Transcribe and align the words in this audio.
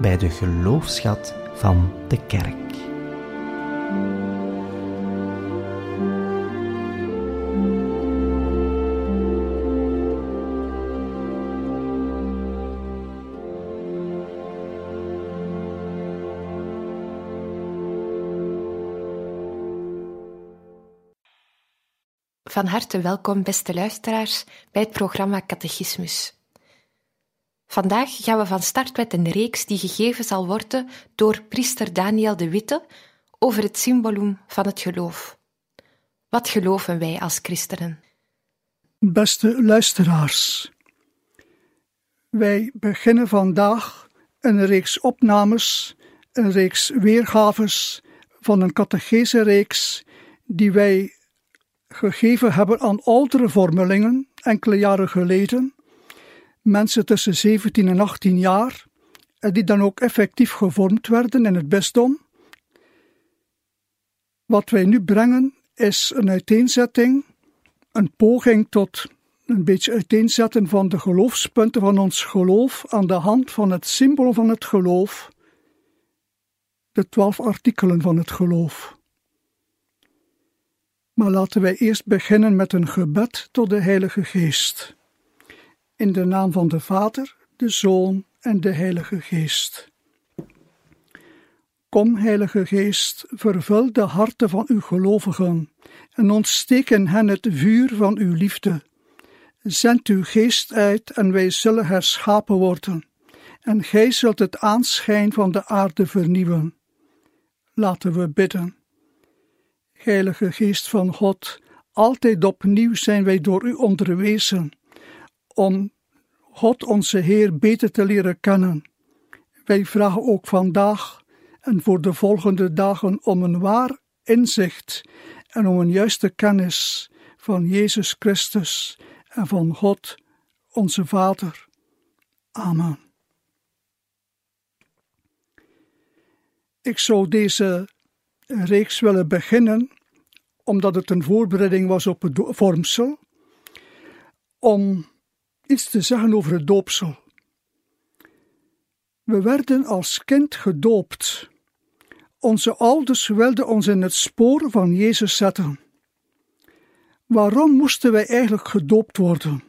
bij 0.00 0.16
de 0.16 0.30
geloofschat 0.30 1.34
van 1.54 1.92
de 2.08 2.26
kerk. 2.26 2.56
Van 22.42 22.66
harte 22.66 23.00
welkom, 23.00 23.42
beste 23.42 23.74
luisteraars, 23.74 24.44
bij 24.72 24.82
het 24.82 24.90
programma 24.90 25.42
Catechismus. 25.46 26.37
Vandaag 27.70 28.16
gaan 28.24 28.38
we 28.38 28.46
van 28.46 28.62
start 28.62 28.96
met 28.96 29.12
een 29.12 29.30
reeks 29.30 29.66
die 29.66 29.78
gegeven 29.78 30.24
zal 30.24 30.46
worden 30.46 30.88
door 31.14 31.42
priester 31.42 31.92
Daniel 31.92 32.36
de 32.36 32.50
Witte 32.50 32.86
over 33.38 33.62
het 33.62 33.78
symbolum 33.78 34.38
van 34.46 34.66
het 34.66 34.80
geloof. 34.80 35.38
Wat 36.28 36.48
geloven 36.48 36.98
wij 36.98 37.18
als 37.20 37.38
christenen? 37.42 38.00
Beste 38.98 39.62
luisteraars, 39.62 40.70
wij 42.28 42.70
beginnen 42.74 43.28
vandaag 43.28 44.08
een 44.40 44.66
reeks 44.66 45.00
opnames, 45.00 45.96
een 46.32 46.50
reeks 46.50 46.90
weergaves 46.90 48.02
van 48.40 48.60
een 48.60 48.72
catechese-reeks 48.72 50.04
die 50.44 50.72
wij 50.72 51.12
gegeven 51.88 52.52
hebben 52.52 52.80
aan 52.80 53.02
oudere 53.02 53.48
vormelingen 53.48 54.28
enkele 54.42 54.76
jaren 54.76 55.08
geleden, 55.08 55.74
mensen 56.68 57.06
tussen 57.06 57.36
17 57.36 57.88
en 57.88 58.00
18 58.00 58.38
jaar, 58.38 58.86
en 59.38 59.52
die 59.52 59.64
dan 59.64 59.82
ook 59.82 60.00
effectief 60.00 60.52
gevormd 60.52 61.06
werden 61.06 61.46
in 61.46 61.54
het 61.54 61.68
bisdom. 61.68 62.18
Wat 64.44 64.70
wij 64.70 64.84
nu 64.84 65.02
brengen 65.02 65.54
is 65.74 66.12
een 66.14 66.30
uiteenzetting, 66.30 67.24
een 67.92 68.10
poging 68.16 68.66
tot 68.70 69.06
een 69.46 69.64
beetje 69.64 69.92
uiteenzetten 69.92 70.68
van 70.68 70.88
de 70.88 70.98
geloofspunten 70.98 71.80
van 71.80 71.98
ons 71.98 72.22
geloof 72.22 72.84
aan 72.88 73.06
de 73.06 73.14
hand 73.14 73.50
van 73.50 73.70
het 73.70 73.86
symbool 73.86 74.32
van 74.32 74.48
het 74.48 74.64
geloof, 74.64 75.28
de 76.92 77.08
twaalf 77.08 77.40
artikelen 77.40 78.02
van 78.02 78.16
het 78.16 78.30
geloof. 78.30 78.96
Maar 81.12 81.30
laten 81.30 81.60
wij 81.60 81.74
eerst 81.74 82.06
beginnen 82.06 82.56
met 82.56 82.72
een 82.72 82.88
gebed 82.88 83.48
tot 83.52 83.70
de 83.70 83.80
Heilige 83.80 84.24
Geest. 84.24 84.97
In 85.98 86.12
de 86.12 86.24
naam 86.24 86.52
van 86.52 86.68
de 86.68 86.80
Vader, 86.80 87.36
de 87.56 87.68
Zoon 87.68 88.24
en 88.40 88.60
de 88.60 88.72
Heilige 88.72 89.20
Geest. 89.20 89.90
Kom, 91.88 92.16
Heilige 92.16 92.66
Geest, 92.66 93.24
vervul 93.28 93.92
de 93.92 94.00
harten 94.00 94.48
van 94.48 94.64
uw 94.68 94.80
gelovigen 94.80 95.72
en 96.12 96.30
ontsteek 96.30 96.90
in 96.90 97.06
hen 97.06 97.28
het 97.28 97.46
vuur 97.50 97.94
van 97.94 98.18
uw 98.18 98.34
liefde. 98.34 98.82
Zend 99.62 100.06
uw 100.06 100.24
geest 100.24 100.72
uit 100.72 101.10
en 101.10 101.32
wij 101.32 101.50
zullen 101.50 101.86
herschapen 101.86 102.56
worden, 102.56 103.08
en 103.60 103.84
gij 103.84 104.10
zult 104.10 104.38
het 104.38 104.58
aanschijn 104.58 105.32
van 105.32 105.52
de 105.52 105.66
aarde 105.66 106.06
vernieuwen. 106.06 106.74
Laten 107.74 108.12
we 108.12 108.28
bidden. 108.28 108.76
Heilige 109.92 110.52
Geest 110.52 110.88
van 110.88 111.14
God, 111.14 111.60
altijd 111.92 112.44
opnieuw 112.44 112.94
zijn 112.94 113.24
wij 113.24 113.40
door 113.40 113.64
u 113.66 113.72
onderwezen, 113.72 114.72
om 115.58 115.92
God 116.40 116.84
onze 116.84 117.18
Heer 117.18 117.58
beter 117.58 117.90
te 117.90 118.04
leren 118.04 118.40
kennen. 118.40 118.82
Wij 119.64 119.84
vragen 119.84 120.22
ook 120.22 120.46
vandaag 120.46 121.22
en 121.60 121.82
voor 121.82 122.00
de 122.00 122.12
volgende 122.12 122.72
dagen 122.72 123.24
om 123.24 123.42
een 123.42 123.58
waar 123.58 123.98
inzicht 124.22 125.00
en 125.48 125.66
om 125.66 125.80
een 125.80 125.90
juiste 125.90 126.30
kennis 126.30 127.10
van 127.36 127.66
Jezus 127.66 128.16
Christus 128.18 128.98
en 129.28 129.46
van 129.46 129.74
God, 129.74 130.14
onze 130.72 131.06
Vader. 131.06 131.66
Amen. 132.50 132.98
Ik 136.82 136.98
zou 136.98 137.28
deze 137.28 137.88
reeks 138.46 139.00
willen 139.00 139.28
beginnen, 139.28 139.90
omdat 140.64 140.94
het 140.94 141.10
een 141.10 141.22
voorbereiding 141.22 141.88
was 141.88 142.06
op 142.06 142.22
het 142.22 142.40
vormsel, 142.42 143.18
om 144.58 145.06
iets 145.68 145.90
te 145.90 146.00
zeggen 146.00 146.34
over 146.34 146.52
het 146.52 146.66
doopsel. 146.66 147.16
We 149.22 149.42
werden 149.42 149.84
als 149.84 150.24
kind 150.24 150.54
gedoopt. 150.54 151.48
Onze 152.38 152.76
ouders 152.76 153.26
wilden 153.26 153.66
ons 153.66 153.86
in 153.86 154.02
het 154.02 154.12
spoor 154.12 154.70
van 154.70 154.94
Jezus 154.94 155.36
zetten. 155.36 155.80
Waarom 157.26 157.70
moesten 157.70 158.12
wij 158.12 158.26
eigenlijk 158.26 158.68
gedoopt 158.68 159.16
worden? 159.16 159.62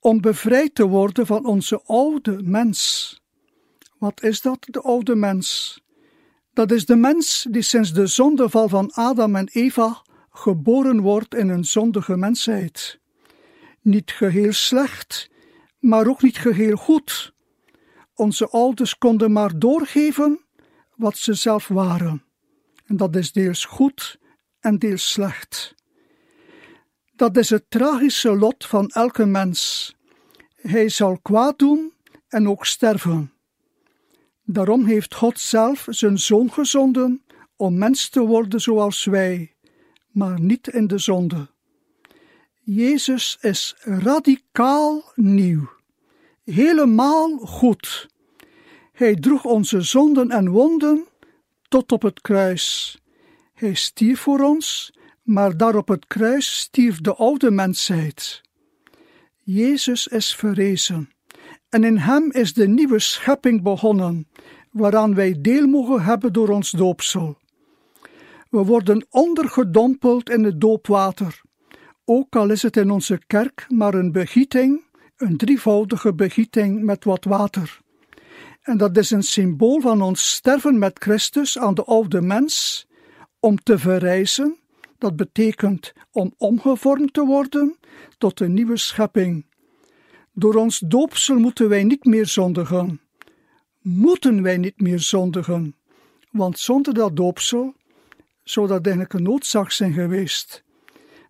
Om 0.00 0.20
bevrijd 0.20 0.74
te 0.74 0.86
worden 0.86 1.26
van 1.26 1.46
onze 1.46 1.82
oude 1.84 2.42
mens. 2.42 3.12
Wat 3.98 4.22
is 4.22 4.40
dat, 4.40 4.58
de 4.60 4.80
oude 4.80 5.14
mens? 5.14 5.80
Dat 6.52 6.70
is 6.70 6.86
de 6.86 6.96
mens 6.96 7.46
die 7.50 7.62
sinds 7.62 7.92
de 7.92 8.06
zondeval 8.06 8.68
van 8.68 8.92
Adam 8.92 9.36
en 9.36 9.48
Eva 9.52 10.02
geboren 10.30 11.00
wordt 11.00 11.34
in 11.34 11.48
een 11.48 11.64
zondige 11.64 12.16
mensheid. 12.16 13.00
Niet 13.88 14.10
geheel 14.10 14.52
slecht, 14.52 15.30
maar 15.78 16.06
ook 16.06 16.22
niet 16.22 16.38
geheel 16.38 16.76
goed. 16.76 17.34
Onze 18.14 18.48
ouders 18.48 18.98
konden 18.98 19.32
maar 19.32 19.58
doorgeven 19.58 20.44
wat 20.96 21.16
ze 21.16 21.34
zelf 21.34 21.68
waren. 21.68 22.24
En 22.86 22.96
dat 22.96 23.16
is 23.16 23.32
deels 23.32 23.64
goed 23.64 24.18
en 24.60 24.78
deels 24.78 25.10
slecht. 25.10 25.74
Dat 27.16 27.36
is 27.36 27.50
het 27.50 27.70
tragische 27.70 28.36
lot 28.36 28.66
van 28.66 28.88
elke 28.88 29.26
mens. 29.26 29.94
Hij 30.54 30.88
zal 30.88 31.18
kwaad 31.22 31.58
doen 31.58 31.92
en 32.28 32.48
ook 32.48 32.66
sterven. 32.66 33.32
Daarom 34.44 34.84
heeft 34.84 35.14
God 35.14 35.40
zelf 35.40 35.86
zijn 35.88 36.18
zoon 36.18 36.52
gezonden 36.52 37.24
om 37.56 37.78
mens 37.78 38.08
te 38.08 38.20
worden 38.20 38.60
zoals 38.60 39.04
wij, 39.04 39.56
maar 40.08 40.40
niet 40.40 40.68
in 40.68 40.86
de 40.86 40.98
zonde. 40.98 41.56
Jezus 42.70 43.38
is 43.40 43.74
radicaal 43.80 45.12
nieuw, 45.14 45.70
helemaal 46.44 47.38
goed. 47.38 48.08
Hij 48.92 49.14
droeg 49.14 49.44
onze 49.44 49.80
zonden 49.80 50.30
en 50.30 50.48
wonden 50.48 51.06
tot 51.68 51.92
op 51.92 52.02
het 52.02 52.20
kruis. 52.20 52.98
Hij 53.54 53.74
stierf 53.74 54.20
voor 54.20 54.40
ons, 54.40 54.92
maar 55.22 55.56
daar 55.56 55.76
op 55.76 55.88
het 55.88 56.06
kruis 56.06 56.58
stierf 56.58 57.00
de 57.00 57.14
oude 57.14 57.50
mensheid. 57.50 58.40
Jezus 59.42 60.06
is 60.06 60.34
verrezen 60.34 61.10
en 61.68 61.84
in 61.84 61.98
Hem 61.98 62.32
is 62.32 62.52
de 62.54 62.68
nieuwe 62.68 62.98
schepping 62.98 63.62
begonnen, 63.62 64.28
waaraan 64.70 65.14
wij 65.14 65.36
deel 65.40 65.66
mogen 65.66 66.02
hebben 66.02 66.32
door 66.32 66.48
ons 66.48 66.70
doopsel. 66.70 67.38
We 68.50 68.64
worden 68.64 69.06
ondergedompeld 69.10 70.30
in 70.30 70.44
het 70.44 70.60
doopwater, 70.60 71.46
ook 72.08 72.36
al 72.36 72.50
is 72.50 72.62
het 72.62 72.76
in 72.76 72.90
onze 72.90 73.20
kerk 73.26 73.66
maar 73.68 73.94
een 73.94 74.12
begieting, 74.12 74.84
een 75.16 75.36
drievoudige 75.36 76.14
begieting 76.14 76.82
met 76.82 77.04
wat 77.04 77.24
water. 77.24 77.80
En 78.62 78.76
dat 78.78 78.96
is 78.96 79.10
een 79.10 79.22
symbool 79.22 79.80
van 79.80 80.02
ons 80.02 80.32
sterven 80.32 80.78
met 80.78 80.98
Christus 80.98 81.58
aan 81.58 81.74
de 81.74 81.84
oude 81.84 82.20
mens, 82.20 82.86
om 83.40 83.58
te 83.58 83.78
verrijzen, 83.78 84.56
dat 84.98 85.16
betekent 85.16 85.92
om 86.10 86.34
omgevormd 86.36 87.12
te 87.12 87.24
worden 87.24 87.76
tot 88.18 88.40
een 88.40 88.52
nieuwe 88.52 88.76
schepping. 88.76 89.46
Door 90.32 90.54
ons 90.54 90.78
doopsel 90.78 91.38
moeten 91.38 91.68
wij 91.68 91.84
niet 91.84 92.04
meer 92.04 92.26
zondigen. 92.26 93.00
Moeten 93.80 94.42
wij 94.42 94.56
niet 94.56 94.80
meer 94.80 95.00
zondigen, 95.00 95.76
want 96.30 96.58
zonder 96.58 96.94
dat 96.94 97.16
doopsel 97.16 97.74
zou 98.42 98.66
dat 98.66 98.84
eigenlijk 98.84 99.14
een 99.14 99.22
noodzaak 99.22 99.70
zijn 99.70 99.92
geweest. 99.92 100.66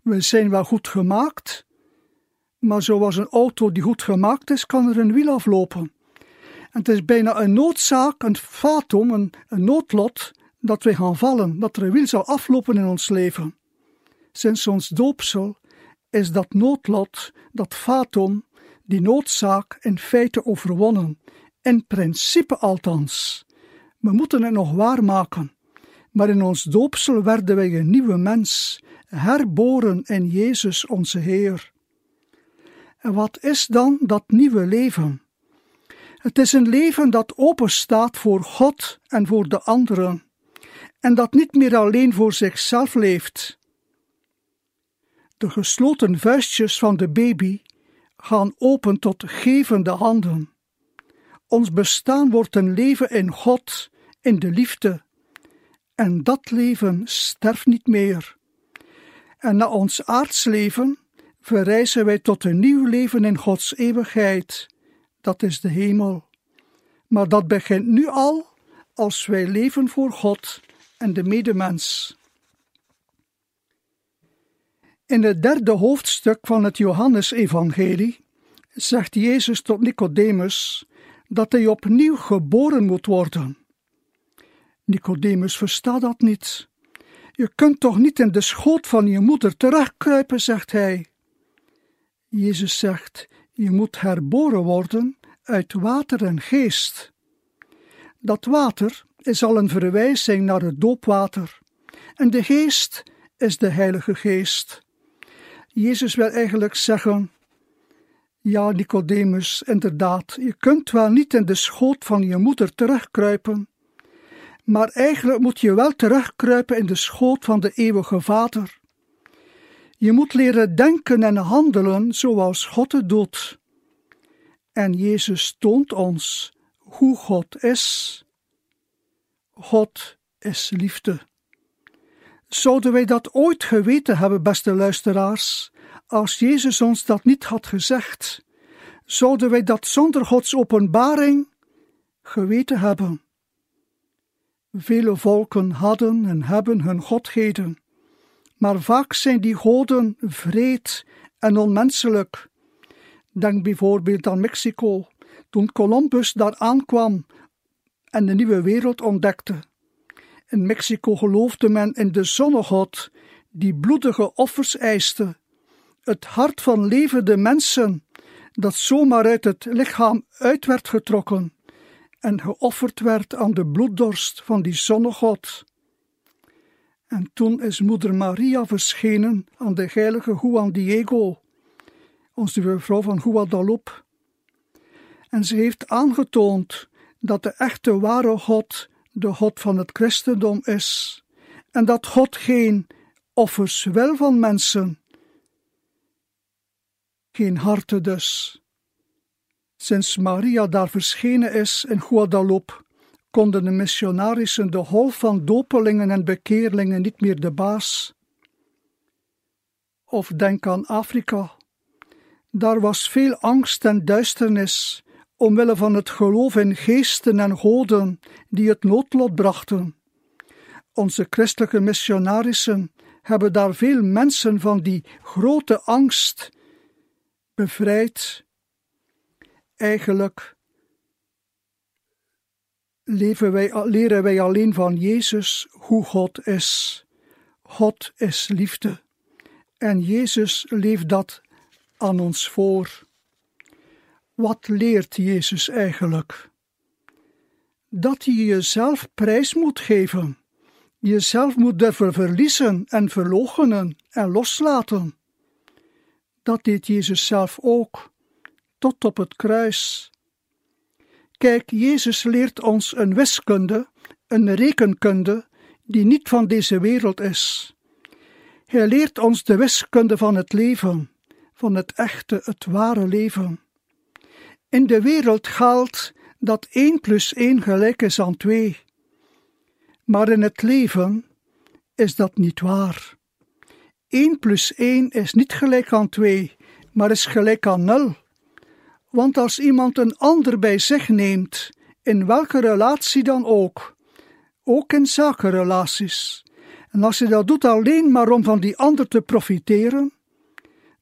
We 0.08 0.20
zijn 0.20 0.50
wel 0.50 0.64
goed 0.64 0.88
gemaakt, 0.88 1.66
maar 2.58 2.82
zoals 2.82 3.16
een 3.16 3.28
auto 3.28 3.72
die 3.72 3.82
goed 3.82 4.02
gemaakt 4.02 4.50
is, 4.50 4.66
kan 4.66 4.88
er 4.88 4.98
een 4.98 5.12
wiel 5.12 5.32
aflopen. 5.32 5.92
En 6.70 6.78
het 6.78 6.88
is 6.88 7.04
bijna 7.04 7.40
een 7.40 7.52
noodzaak, 7.52 8.22
een 8.22 8.36
fatum, 8.36 9.10
een, 9.10 9.32
een 9.48 9.64
noodlot, 9.64 10.32
dat 10.60 10.82
wij 10.82 10.94
gaan 10.94 11.16
vallen, 11.16 11.58
dat 11.58 11.76
er 11.76 11.82
een 11.82 11.92
wiel 11.92 12.06
zal 12.06 12.24
aflopen 12.24 12.76
in 12.76 12.86
ons 12.86 13.08
leven. 13.08 13.56
Sinds 14.32 14.66
ons 14.66 14.88
doopsel 14.88 15.58
is 16.10 16.32
dat 16.32 16.52
noodlot, 16.52 17.32
dat 17.52 17.74
fatum, 17.74 18.44
die 18.84 19.00
noodzaak 19.00 19.78
in 19.80 19.98
feite 19.98 20.44
overwonnen, 20.44 21.18
in 21.62 21.86
principe 21.86 22.56
althans. 22.56 23.44
We 23.98 24.12
moeten 24.12 24.42
het 24.42 24.52
nog 24.52 24.72
waarmaken, 24.72 25.52
maar 26.10 26.28
in 26.28 26.42
ons 26.42 26.62
doopsel 26.62 27.22
werden 27.22 27.56
wij 27.56 27.78
een 27.78 27.90
nieuwe 27.90 28.16
mens, 28.16 28.80
herboren 29.08 30.02
in 30.02 30.26
Jezus 30.26 30.86
onze 30.86 31.18
Heer. 31.18 31.72
En 32.98 33.12
wat 33.12 33.38
is 33.42 33.66
dan 33.66 33.98
dat 34.00 34.24
nieuwe 34.26 34.66
leven? 34.66 35.22
Het 36.16 36.38
is 36.38 36.52
een 36.52 36.68
leven 36.68 37.10
dat 37.10 37.32
open 37.36 37.70
staat 37.70 38.16
voor 38.16 38.42
God 38.42 38.98
en 39.06 39.26
voor 39.26 39.48
de 39.48 39.60
anderen, 39.60 40.24
en 41.00 41.14
dat 41.14 41.32
niet 41.32 41.52
meer 41.52 41.76
alleen 41.76 42.12
voor 42.12 42.32
zichzelf 42.32 42.94
leeft. 42.94 43.58
De 45.36 45.50
gesloten 45.50 46.18
vuistjes 46.18 46.78
van 46.78 46.96
de 46.96 47.08
baby 47.08 47.62
gaan 48.16 48.54
open 48.58 48.98
tot 48.98 49.24
gevende 49.26 49.90
handen. 49.90 50.52
Ons 51.46 51.72
bestaan 51.72 52.30
wordt 52.30 52.56
een 52.56 52.74
leven 52.74 53.10
in 53.10 53.32
God, 53.32 53.90
in 54.20 54.38
de 54.38 54.50
liefde, 54.50 55.02
en 55.94 56.22
dat 56.22 56.50
leven 56.50 57.02
sterft 57.04 57.66
niet 57.66 57.86
meer. 57.86 58.37
En 59.38 59.56
na 59.56 59.68
ons 59.68 60.04
aardsleven 60.04 60.98
verrijzen 61.40 62.04
wij 62.04 62.18
tot 62.18 62.44
een 62.44 62.58
nieuw 62.58 62.84
leven 62.84 63.24
in 63.24 63.38
Gods 63.38 63.76
eeuwigheid. 63.76 64.66
Dat 65.20 65.42
is 65.42 65.60
de 65.60 65.68
hemel. 65.68 66.24
Maar 67.06 67.28
dat 67.28 67.48
begint 67.48 67.86
nu 67.86 68.06
al 68.06 68.46
als 68.94 69.26
wij 69.26 69.46
leven 69.46 69.88
voor 69.88 70.12
God 70.12 70.60
en 70.96 71.12
de 71.12 71.22
medemens. 71.22 72.16
In 75.06 75.22
het 75.22 75.42
derde 75.42 75.72
hoofdstuk 75.72 76.38
van 76.40 76.64
het 76.64 76.76
Johannesevangelie 76.78 78.24
zegt 78.68 79.14
Jezus 79.14 79.62
tot 79.62 79.80
Nicodemus 79.80 80.86
dat 81.28 81.52
hij 81.52 81.66
opnieuw 81.66 82.16
geboren 82.16 82.84
moet 82.84 83.06
worden. 83.06 83.58
Nicodemus 84.84 85.56
verstaat 85.56 86.00
dat 86.00 86.20
niet. 86.20 86.68
Je 87.38 87.50
kunt 87.54 87.80
toch 87.80 87.98
niet 87.98 88.18
in 88.18 88.32
de 88.32 88.40
schoot 88.40 88.86
van 88.86 89.06
je 89.06 89.20
moeder 89.20 89.56
terugkruipen, 89.56 90.40
zegt 90.40 90.72
hij. 90.72 91.06
Jezus 92.28 92.78
zegt: 92.78 93.28
Je 93.52 93.70
moet 93.70 94.00
herboren 94.00 94.62
worden 94.62 95.16
uit 95.42 95.72
water 95.72 96.24
en 96.24 96.40
geest. 96.40 97.12
Dat 98.18 98.44
water 98.44 99.04
is 99.18 99.42
al 99.42 99.58
een 99.58 99.68
verwijzing 99.68 100.44
naar 100.44 100.60
het 100.60 100.80
doopwater, 100.80 101.58
en 102.14 102.30
de 102.30 102.42
geest 102.42 103.02
is 103.36 103.56
de 103.56 103.68
Heilige 103.68 104.14
Geest. 104.14 104.82
Jezus 105.68 106.14
wil 106.14 106.28
eigenlijk 106.28 106.74
zeggen: 106.74 107.30
Ja, 108.40 108.70
Nicodemus, 108.70 109.62
inderdaad, 109.62 110.36
je 110.40 110.54
kunt 110.54 110.90
wel 110.90 111.10
niet 111.10 111.34
in 111.34 111.44
de 111.44 111.54
schoot 111.54 112.04
van 112.04 112.22
je 112.22 112.36
moeder 112.36 112.74
terugkruipen, 112.74 113.68
maar 114.68 114.88
eigenlijk 114.88 115.38
moet 115.38 115.60
je 115.60 115.74
wel 115.74 115.96
terugkruipen 115.96 116.76
in 116.76 116.86
de 116.86 116.94
schoot 116.94 117.44
van 117.44 117.60
de 117.60 117.72
eeuwige 117.74 118.20
Vader. 118.20 118.78
Je 119.96 120.12
moet 120.12 120.34
leren 120.34 120.74
denken 120.74 121.22
en 121.22 121.36
handelen 121.36 122.12
zoals 122.12 122.66
God 122.66 122.92
het 122.92 123.08
doet. 123.08 123.58
En 124.72 124.92
Jezus 124.92 125.56
toont 125.58 125.92
ons 125.92 126.52
hoe 126.78 127.16
God 127.16 127.62
is. 127.62 128.24
God 129.50 130.16
is 130.38 130.72
liefde. 130.76 131.20
Zouden 132.48 132.92
wij 132.92 133.04
dat 133.04 133.34
ooit 133.34 133.64
geweten 133.64 134.18
hebben, 134.18 134.42
beste 134.42 134.74
luisteraars, 134.74 135.72
als 136.06 136.38
Jezus 136.38 136.80
ons 136.80 137.04
dat 137.04 137.24
niet 137.24 137.44
had 137.44 137.66
gezegd? 137.66 138.44
Zouden 139.04 139.50
wij 139.50 139.62
dat 139.62 139.86
zonder 139.86 140.26
Gods 140.26 140.54
openbaring 140.54 141.48
geweten 142.22 142.78
hebben? 142.78 143.22
Vele 144.72 145.16
volken 145.16 145.70
hadden 145.70 146.24
en 146.26 146.42
hebben 146.42 146.80
hun 146.80 147.02
godheden, 147.02 147.78
maar 148.56 148.80
vaak 148.80 149.12
zijn 149.12 149.40
die 149.40 149.54
goden 149.54 150.16
vreed 150.20 151.06
en 151.38 151.56
onmenselijk. 151.56 152.48
Denk 153.32 153.62
bijvoorbeeld 153.62 154.26
aan 154.26 154.40
Mexico, 154.40 155.06
toen 155.50 155.72
Columbus 155.72 156.32
daar 156.32 156.54
aankwam 156.56 157.26
en 158.04 158.26
de 158.26 158.34
nieuwe 158.34 158.62
wereld 158.62 159.00
ontdekte. 159.00 159.54
In 160.48 160.66
Mexico 160.66 161.16
geloofde 161.16 161.68
men 161.68 161.92
in 161.92 162.12
de 162.12 162.24
zonnegod 162.24 163.10
die 163.50 163.74
bloedige 163.74 164.34
offers 164.34 164.76
eiste, 164.76 165.36
het 166.00 166.24
hart 166.24 166.60
van 166.60 166.86
levende 166.86 167.36
mensen 167.36 168.04
dat 168.52 168.74
zomaar 168.74 169.24
uit 169.24 169.44
het 169.44 169.64
lichaam 169.64 170.24
uit 170.38 170.66
werd 170.66 170.88
getrokken 170.88 171.52
en 172.20 172.40
geofferd 172.40 173.00
werd 173.00 173.34
aan 173.34 173.54
de 173.54 173.66
bloeddorst 173.66 174.42
van 174.42 174.62
die 174.62 174.74
zonnegod. 174.74 175.64
En 177.06 177.30
toen 177.32 177.62
is 177.62 177.80
moeder 177.80 178.14
Maria 178.14 178.64
verschenen 178.64 179.46
aan 179.56 179.74
de 179.74 179.88
heilige 179.92 180.38
Juan 180.42 180.72
Diego, 180.72 181.40
onze 182.34 182.78
vrouw 182.78 183.02
van 183.02 183.20
Guadalupe. 183.20 183.90
En 185.28 185.44
ze 185.44 185.56
heeft 185.56 185.88
aangetoond 185.88 186.88
dat 187.18 187.42
de 187.42 187.54
echte 187.56 187.98
ware 187.98 188.38
God 188.38 188.88
de 189.12 189.34
God 189.34 189.60
van 189.60 189.76
het 189.76 189.90
christendom 189.92 190.60
is, 190.62 191.22
en 191.70 191.84
dat 191.84 192.06
God 192.06 192.36
geen 192.36 192.86
offers 193.32 193.84
wil 193.84 194.16
van 194.16 194.38
mensen, 194.38 194.98
geen 197.32 197.56
harten 197.56 198.02
dus. 198.02 198.60
Sinds 199.80 200.16
Maria 200.16 200.66
daar 200.66 200.88
verschenen 200.88 201.52
is 201.52 201.84
in 201.88 202.00
Guadalupe, 202.00 202.72
konden 203.30 203.64
de 203.64 203.70
missionarissen 203.70 204.70
de 204.70 204.84
golf 204.84 205.18
van 205.18 205.44
dopelingen 205.44 206.10
en 206.10 206.24
bekeerlingen 206.24 207.02
niet 207.02 207.20
meer 207.20 207.40
de 207.40 207.50
baas. 207.50 208.14
Of 210.04 210.28
denk 210.28 210.66
aan 210.66 210.86
Afrika. 210.86 211.52
Daar 212.50 212.80
was 212.80 213.10
veel 213.10 213.34
angst 213.34 213.84
en 213.84 214.04
duisternis, 214.04 215.02
omwille 215.36 215.76
van 215.76 215.94
het 215.94 216.10
geloof 216.10 216.56
in 216.56 216.76
geesten 216.76 217.38
en 217.40 217.58
goden 217.58 218.20
die 218.48 218.68
het 218.68 218.82
noodlot 218.82 219.34
brachten. 219.34 219.96
Onze 220.92 221.26
christelijke 221.30 221.80
missionarissen 221.80 222.92
hebben 223.22 223.52
daar 223.52 223.74
veel 223.74 224.02
mensen 224.02 224.60
van 224.60 224.80
die 224.80 225.04
grote 225.22 225.80
angst 225.80 226.50
bevrijd. 227.54 228.46
Eigenlijk 229.78 230.56
leven 233.04 233.52
wij, 233.52 233.84
leren 233.84 234.22
wij 234.22 234.40
alleen 234.40 234.74
van 234.74 234.96
Jezus 234.96 235.66
hoe 235.70 236.04
God 236.04 236.46
is. 236.46 237.04
God 237.62 238.12
is 238.16 238.48
liefde. 238.48 239.00
En 239.76 240.00
Jezus 240.00 240.66
leeft 240.68 241.08
dat 241.08 241.40
aan 241.96 242.20
ons 242.20 242.48
voor. 242.48 243.06
Wat 244.34 244.68
leert 244.68 245.16
Jezus 245.16 245.68
eigenlijk? 245.68 246.50
Dat 247.88 248.24
je 248.24 248.44
jezelf 248.44 249.08
prijs 249.14 249.54
moet 249.54 249.80
geven, 249.80 250.38
jezelf 250.98 251.56
moet 251.56 251.78
durven 251.78 252.12
verliezen 252.12 252.84
en 252.86 253.08
verloochenen 253.08 253.96
en 254.10 254.30
loslaten. 254.30 255.16
Dat 256.42 256.64
deed 256.64 256.86
Jezus 256.86 257.26
zelf 257.26 257.58
ook, 257.60 258.12
tot 258.78 259.04
op 259.04 259.16
het 259.16 259.36
kruis. 259.36 260.10
Kijk, 261.36 261.70
Jezus 261.70 262.22
leert 262.22 262.62
ons 262.62 262.96
een 262.96 263.14
wiskunde, 263.14 263.88
een 264.26 264.54
rekenkunde, 264.54 265.46
die 265.84 266.04
niet 266.04 266.28
van 266.28 266.46
deze 266.46 266.80
wereld 266.80 267.20
is. 267.20 267.74
Hij 268.66 268.86
leert 268.86 269.18
ons 269.18 269.44
de 269.44 269.56
wiskunde 269.56 270.16
van 270.16 270.34
het 270.34 270.52
leven, 270.52 271.10
van 271.54 271.74
het 271.74 271.92
echte, 271.92 272.40
het 272.44 272.64
ware 272.64 273.06
leven. 273.06 273.60
In 274.68 274.86
de 274.86 275.00
wereld 275.00 275.46
geldt 275.46 276.12
dat 276.38 276.66
1 276.70 277.00
plus 277.00 277.34
1 277.34 277.62
gelijk 277.62 278.02
is 278.02 278.20
aan 278.20 278.36
2. 278.36 278.80
Maar 280.04 280.28
in 280.28 280.42
het 280.42 280.62
leven 280.62 281.24
is 281.94 282.14
dat 282.14 282.36
niet 282.36 282.60
waar. 282.60 283.16
1 284.08 284.38
plus 284.38 284.74
1 284.74 285.10
is 285.10 285.32
niet 285.32 285.52
gelijk 285.52 285.92
aan 285.92 286.08
2, 286.08 286.56
maar 286.92 287.10
is 287.10 287.26
gelijk 287.26 287.66
aan 287.66 287.84
0. 287.84 288.16
Want 289.10 289.36
als 289.36 289.58
iemand 289.58 289.98
een 289.98 290.16
ander 290.16 290.58
bij 290.58 290.78
zich 290.78 291.08
neemt, 291.08 291.70
in 292.02 292.26
welke 292.26 292.60
relatie 292.60 293.22
dan 293.22 293.46
ook, 293.46 293.96
ook 294.64 294.92
in 294.92 295.06
zakenrelaties, 295.06 296.44
en 296.90 297.02
als 297.02 297.18
je 297.18 297.26
dat 297.26 297.46
doet 297.46 297.64
alleen 297.64 298.12
maar 298.12 298.30
om 298.30 298.44
van 298.44 298.60
die 298.60 298.76
ander 298.76 299.08
te 299.08 299.20
profiteren, 299.20 300.12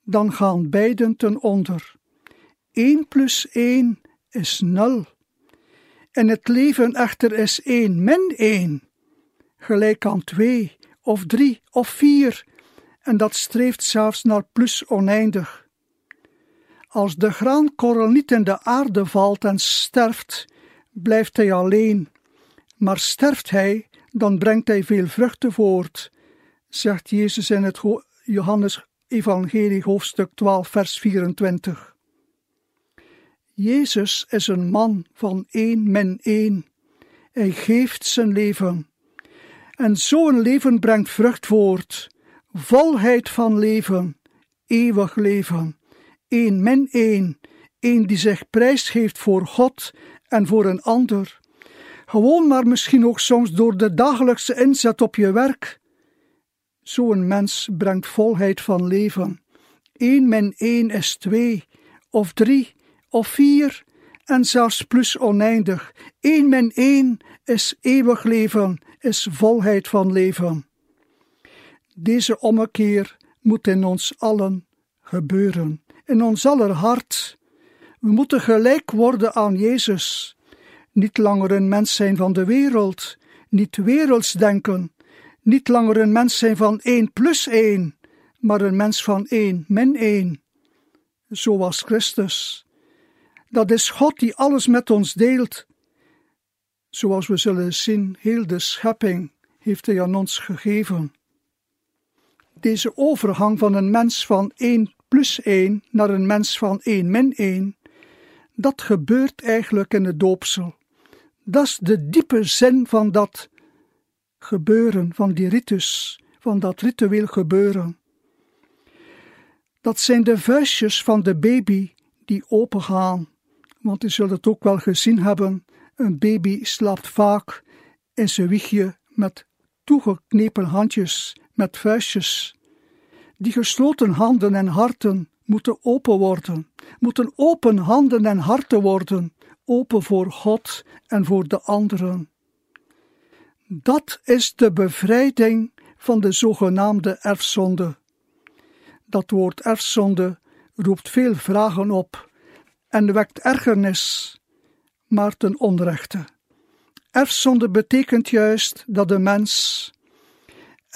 dan 0.02 0.32
gaan 0.32 0.70
beiden 0.70 1.16
ten 1.16 1.40
onder. 1.42 1.94
1 2.72 3.08
plus 3.08 3.48
1 3.48 4.00
is 4.30 4.60
0. 4.64 5.04
En 6.10 6.28
het 6.28 6.48
leven 6.48 6.92
echter 6.92 7.32
is 7.32 7.62
één 7.62 8.04
min 8.04 8.34
één, 8.36 8.82
gelijk 9.56 10.06
aan 10.06 10.24
twee 10.24 10.76
of 11.02 11.26
drie 11.26 11.60
of 11.70 11.88
vier, 11.88 12.44
en 13.00 13.16
dat 13.16 13.34
streeft 13.34 13.82
zelfs 13.82 14.22
naar 14.22 14.44
plus 14.52 14.86
oneindig. 14.86 15.65
Als 16.96 17.16
de 17.16 17.32
graankorrel 17.32 18.08
niet 18.08 18.30
in 18.30 18.44
de 18.44 18.62
aarde 18.62 19.06
valt 19.06 19.44
en 19.44 19.58
sterft, 19.58 20.46
blijft 20.90 21.36
hij 21.36 21.52
alleen, 21.52 22.08
maar 22.76 22.98
sterft 22.98 23.50
hij, 23.50 23.88
dan 24.10 24.38
brengt 24.38 24.68
hij 24.68 24.84
veel 24.84 25.06
vruchten 25.06 25.52
voort, 25.52 26.12
zegt 26.68 27.10
Jezus 27.10 27.50
in 27.50 27.62
het 27.62 27.80
Johannes 28.24 28.86
Evangelie 29.08 29.82
hoofdstuk 29.82 30.30
12 30.34 30.68
vers 30.68 30.98
24. 30.98 31.96
Jezus 33.54 34.26
is 34.28 34.46
een 34.46 34.70
man 34.70 35.06
van 35.12 35.44
één 35.50 35.90
men 35.90 36.18
één. 36.22 36.66
Hij 37.32 37.50
geeft 37.50 38.06
zijn 38.06 38.32
leven. 38.32 38.88
En 39.70 39.96
zo'n 39.96 40.40
leven 40.40 40.78
brengt 40.78 41.10
vrucht 41.10 41.46
voort, 41.46 42.10
volheid 42.52 43.28
van 43.28 43.58
leven, 43.58 44.16
eeuwig 44.66 45.16
leven. 45.16 45.76
Eén 46.28 46.62
men 46.62 46.88
één, 46.90 47.38
één 47.78 48.06
die 48.06 48.16
zich 48.16 48.50
prijsgeeft 48.50 49.18
voor 49.18 49.46
God 49.46 49.90
en 50.28 50.46
voor 50.46 50.64
een 50.64 50.82
ander. 50.82 51.40
Gewoon 52.06 52.46
maar 52.46 52.66
misschien 52.66 53.06
ook 53.06 53.20
soms 53.20 53.50
door 53.50 53.76
de 53.76 53.94
dagelijkse 53.94 54.60
inzet 54.60 55.00
op 55.00 55.14
je 55.14 55.32
werk. 55.32 55.80
Zo'n 56.82 57.26
mens 57.26 57.68
brengt 57.78 58.06
volheid 58.06 58.60
van 58.60 58.86
leven. 58.86 59.40
Eén 59.92 60.28
min 60.28 60.54
één 60.56 60.90
is 60.90 61.16
twee, 61.16 61.64
of 62.10 62.32
drie, 62.32 62.74
of 63.08 63.26
vier, 63.28 63.84
en 64.24 64.44
zelfs 64.44 64.82
plus 64.82 65.18
oneindig. 65.18 65.94
Eén 66.20 66.48
min 66.48 66.72
één 66.74 67.18
is 67.44 67.74
eeuwig 67.80 68.22
leven, 68.22 68.78
is 68.98 69.28
volheid 69.30 69.88
van 69.88 70.12
leven. 70.12 70.68
Deze 71.94 72.40
ommekeer 72.40 73.16
moet 73.40 73.66
in 73.66 73.84
ons 73.84 74.14
allen 74.18 74.66
gebeuren, 75.00 75.84
in 76.06 76.22
ons 76.22 76.46
aller 76.46 76.70
hart. 76.70 77.38
We 78.00 78.08
moeten 78.08 78.40
gelijk 78.40 78.90
worden 78.90 79.34
aan 79.34 79.56
Jezus, 79.56 80.36
niet 80.92 81.18
langer 81.18 81.52
een 81.52 81.68
mens 81.68 81.94
zijn 81.94 82.16
van 82.16 82.32
de 82.32 82.44
wereld, 82.44 83.16
niet 83.48 83.76
werelds 83.76 84.32
denken, 84.32 84.92
niet 85.42 85.68
langer 85.68 85.96
een 85.96 86.12
mens 86.12 86.38
zijn 86.38 86.56
van 86.56 86.80
één 86.80 87.12
plus 87.12 87.48
één, 87.48 87.98
maar 88.38 88.60
een 88.60 88.76
mens 88.76 89.04
van 89.04 89.26
één 89.26 89.64
min 89.68 89.96
één, 89.96 90.42
zoals 91.28 91.82
Christus. 91.82 92.66
Dat 93.48 93.70
is 93.70 93.90
God 93.90 94.18
die 94.18 94.34
alles 94.34 94.66
met 94.66 94.90
ons 94.90 95.12
deelt. 95.12 95.66
Zoals 96.90 97.26
we 97.26 97.36
zullen 97.36 97.74
zien, 97.74 98.16
heel 98.18 98.46
de 98.46 98.58
schepping 98.58 99.32
heeft 99.58 99.86
Hij 99.86 100.02
aan 100.02 100.14
ons 100.14 100.38
gegeven. 100.38 101.12
Deze 102.60 102.96
overgang 102.96 103.58
van 103.58 103.74
een 103.74 103.90
mens 103.90 104.26
van 104.26 104.52
1 104.56 104.95
plus 105.16 105.42
1 105.42 105.82
naar 105.90 106.10
een 106.10 106.26
mens 106.26 106.58
van 106.58 106.80
1 106.82 107.10
min 107.10 107.32
1, 107.32 107.76
dat 108.54 108.82
gebeurt 108.82 109.42
eigenlijk 109.42 109.94
in 109.94 110.04
het 110.04 110.20
doopsel. 110.20 110.74
Dat 111.44 111.64
is 111.64 111.78
de 111.80 112.08
diepe 112.08 112.44
zin 112.44 112.86
van 112.86 113.12
dat 113.12 113.48
gebeuren, 114.38 115.14
van 115.14 115.32
die 115.32 115.48
ritus, 115.48 116.20
van 116.38 116.58
dat 116.58 116.80
ritueel 116.80 117.26
gebeuren. 117.26 117.98
Dat 119.80 120.00
zijn 120.00 120.24
de 120.24 120.38
vuistjes 120.38 121.02
van 121.02 121.22
de 121.22 121.36
baby 121.36 121.92
die 122.24 122.44
opengaan 122.48 123.28
want 123.80 124.04
u 124.04 124.10
zult 124.10 124.30
het 124.30 124.46
ook 124.46 124.64
wel 124.64 124.78
gezien 124.78 125.18
hebben, 125.18 125.64
een 125.94 126.18
baby 126.18 126.64
slaapt 126.64 127.08
vaak 127.08 127.62
in 128.14 128.28
zijn 128.28 128.48
wiegje 128.48 128.96
met 129.08 129.46
toegeknepen 129.84 130.64
handjes, 130.64 131.36
met 131.52 131.76
vuistjes. 131.76 132.55
Die 133.36 133.52
gesloten 133.52 134.10
handen 134.10 134.54
en 134.54 134.66
harten 134.66 135.30
moeten 135.44 135.78
open 135.82 136.18
worden, 136.18 136.70
moeten 136.98 137.32
open 137.36 137.78
handen 137.78 138.26
en 138.26 138.38
harten 138.38 138.80
worden, 138.80 139.34
open 139.64 140.02
voor 140.02 140.32
God 140.32 140.84
en 141.06 141.24
voor 141.24 141.48
de 141.48 141.60
anderen. 141.60 142.30
Dat 143.68 144.20
is 144.24 144.54
de 144.54 144.72
bevrijding 144.72 145.72
van 145.96 146.20
de 146.20 146.32
zogenaamde 146.32 147.18
erfzonde. 147.20 147.96
Dat 149.04 149.30
woord 149.30 149.60
erfzonde 149.60 150.38
roept 150.74 151.10
veel 151.10 151.34
vragen 151.34 151.90
op 151.90 152.30
en 152.88 153.12
wekt 153.12 153.38
ergernis, 153.38 154.36
maar 155.06 155.36
ten 155.36 155.60
onrechte. 155.60 156.24
Erfzonde 157.10 157.70
betekent 157.70 158.28
juist 158.28 158.84
dat 158.86 159.08
de 159.08 159.18
mens, 159.18 159.92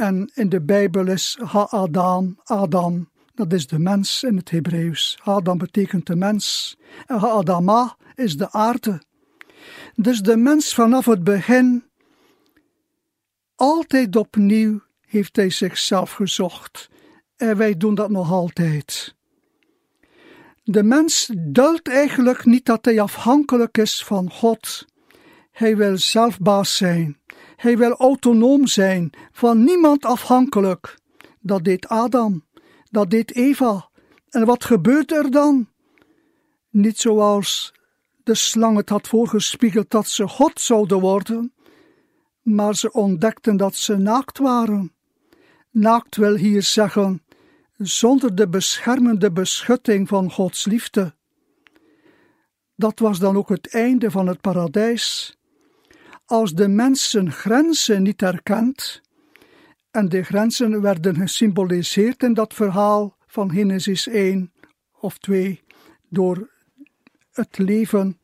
en 0.00 0.30
in 0.34 0.48
de 0.48 0.60
Bijbel 0.60 1.06
is 1.06 1.38
Ha-Adam, 1.42 2.40
Adam, 2.44 3.10
dat 3.34 3.52
is 3.52 3.66
de 3.66 3.78
mens 3.78 4.22
in 4.22 4.36
het 4.36 4.50
Hebreeuws. 4.50 5.18
Adam 5.22 5.58
betekent 5.58 6.06
de 6.06 6.16
mens, 6.16 6.76
en 7.06 7.18
Ha-Adama 7.18 7.96
is 8.14 8.36
de 8.36 8.52
aarde. 8.52 9.02
Dus 9.94 10.20
de 10.20 10.36
mens 10.36 10.74
vanaf 10.74 11.04
het 11.04 11.24
begin, 11.24 11.84
altijd 13.54 14.16
opnieuw 14.16 14.80
heeft 15.00 15.36
hij 15.36 15.50
zichzelf 15.50 16.12
gezocht. 16.12 16.88
En 17.36 17.56
wij 17.56 17.76
doen 17.76 17.94
dat 17.94 18.10
nog 18.10 18.30
altijd. 18.30 19.14
De 20.62 20.82
mens 20.82 21.30
duldt 21.38 21.88
eigenlijk 21.88 22.44
niet 22.44 22.64
dat 22.66 22.84
hij 22.84 23.00
afhankelijk 23.00 23.78
is 23.78 24.04
van 24.04 24.30
God. 24.30 24.86
Hij 25.50 25.76
wil 25.76 25.98
zelf 25.98 26.38
baas 26.38 26.76
zijn. 26.76 27.19
Hij 27.60 27.76
wil 27.76 27.92
autonoom 27.92 28.66
zijn, 28.66 29.10
van 29.32 29.64
niemand 29.64 30.04
afhankelijk. 30.04 30.98
Dat 31.40 31.64
deed 31.64 31.88
Adam, 31.88 32.44
dat 32.90 33.10
deed 33.10 33.34
Eva. 33.34 33.88
En 34.28 34.44
wat 34.46 34.64
gebeurt 34.64 35.12
er 35.12 35.30
dan? 35.30 35.68
Niet 36.70 36.98
zoals 36.98 37.74
de 38.22 38.34
slang 38.34 38.76
het 38.76 38.88
had 38.88 39.08
voorgespiegeld 39.08 39.90
dat 39.90 40.08
ze 40.08 40.28
God 40.28 40.60
zouden 40.60 41.00
worden, 41.00 41.54
maar 42.42 42.74
ze 42.74 42.92
ontdekten 42.92 43.56
dat 43.56 43.74
ze 43.74 43.96
naakt 43.96 44.38
waren. 44.38 44.92
Naakt 45.70 46.16
wil 46.16 46.34
hier 46.34 46.62
zeggen 46.62 47.22
zonder 47.76 48.34
de 48.34 48.48
beschermende 48.48 49.32
beschutting 49.32 50.08
van 50.08 50.30
Gods 50.30 50.64
liefde. 50.64 51.14
Dat 52.74 52.98
was 52.98 53.18
dan 53.18 53.36
ook 53.36 53.48
het 53.48 53.74
einde 53.74 54.10
van 54.10 54.26
het 54.26 54.40
paradijs. 54.40 55.38
Als 56.30 56.54
de 56.54 56.68
mens 56.68 57.10
zijn 57.10 57.32
grenzen 57.32 58.02
niet 58.02 58.20
herkent, 58.20 59.00
en 59.90 60.08
de 60.08 60.22
grenzen 60.22 60.80
werden 60.80 61.16
gesymboliseerd 61.16 62.22
in 62.22 62.34
dat 62.34 62.54
verhaal 62.54 63.16
van 63.26 63.50
Genesis 63.50 64.08
1 64.08 64.52
of 65.00 65.18
2 65.18 65.62
door 66.08 66.50
het 67.32 67.58
leven, 67.58 68.18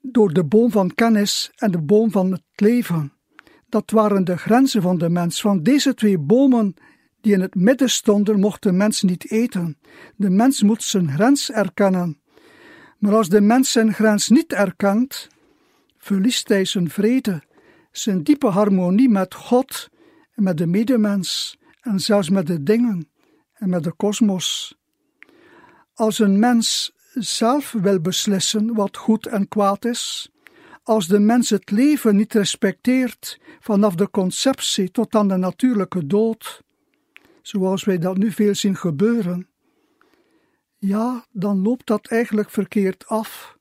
door 0.00 0.32
de 0.32 0.44
boom 0.44 0.70
van 0.70 0.94
kennis 0.94 1.50
en 1.56 1.70
de 1.70 1.80
boom 1.80 2.10
van 2.10 2.32
het 2.32 2.42
leven. 2.54 3.12
Dat 3.68 3.90
waren 3.90 4.24
de 4.24 4.36
grenzen 4.36 4.82
van 4.82 4.98
de 4.98 5.08
mens. 5.08 5.40
Van 5.40 5.62
deze 5.62 5.94
twee 5.94 6.18
bomen 6.18 6.74
die 7.20 7.32
in 7.32 7.40
het 7.40 7.54
midden 7.54 7.90
stonden, 7.90 8.40
mocht 8.40 8.62
de 8.62 8.72
mens 8.72 9.02
niet 9.02 9.30
eten. 9.30 9.78
De 10.16 10.30
mens 10.30 10.62
moet 10.62 10.82
zijn 10.82 11.10
grens 11.10 11.50
erkennen. 11.50 12.20
Maar 12.98 13.14
als 13.14 13.28
de 13.28 13.40
mens 13.40 13.72
zijn 13.72 13.94
grens 13.94 14.28
niet 14.28 14.52
erkent, 14.52 15.32
verliest 16.04 16.48
hij 16.48 16.64
zijn 16.64 16.90
vrede, 16.90 17.42
zijn 17.90 18.22
diepe 18.22 18.46
harmonie 18.46 19.08
met 19.08 19.34
God 19.34 19.88
en 20.34 20.42
met 20.42 20.58
de 20.58 20.66
medemens 20.66 21.58
en 21.80 22.00
zelfs 22.00 22.30
met 22.30 22.46
de 22.46 22.62
dingen 22.62 23.08
en 23.52 23.68
met 23.68 23.84
de 23.84 23.92
kosmos. 23.92 24.76
Als 25.94 26.18
een 26.18 26.38
mens 26.38 26.92
zelf 27.14 27.72
wil 27.72 28.00
beslissen 28.00 28.74
wat 28.74 28.96
goed 28.96 29.26
en 29.26 29.48
kwaad 29.48 29.84
is, 29.84 30.30
als 30.82 31.06
de 31.06 31.18
mens 31.18 31.50
het 31.50 31.70
leven 31.70 32.16
niet 32.16 32.32
respecteert 32.32 33.40
vanaf 33.60 33.94
de 33.94 34.10
conceptie 34.10 34.90
tot 34.90 35.14
aan 35.14 35.28
de 35.28 35.36
natuurlijke 35.36 36.06
dood, 36.06 36.62
zoals 37.42 37.84
wij 37.84 37.98
dat 37.98 38.16
nu 38.16 38.30
veel 38.30 38.54
zien 38.54 38.76
gebeuren, 38.76 39.48
ja, 40.78 41.26
dan 41.32 41.62
loopt 41.62 41.86
dat 41.86 42.06
eigenlijk 42.06 42.50
verkeerd 42.50 43.06
af. 43.06 43.53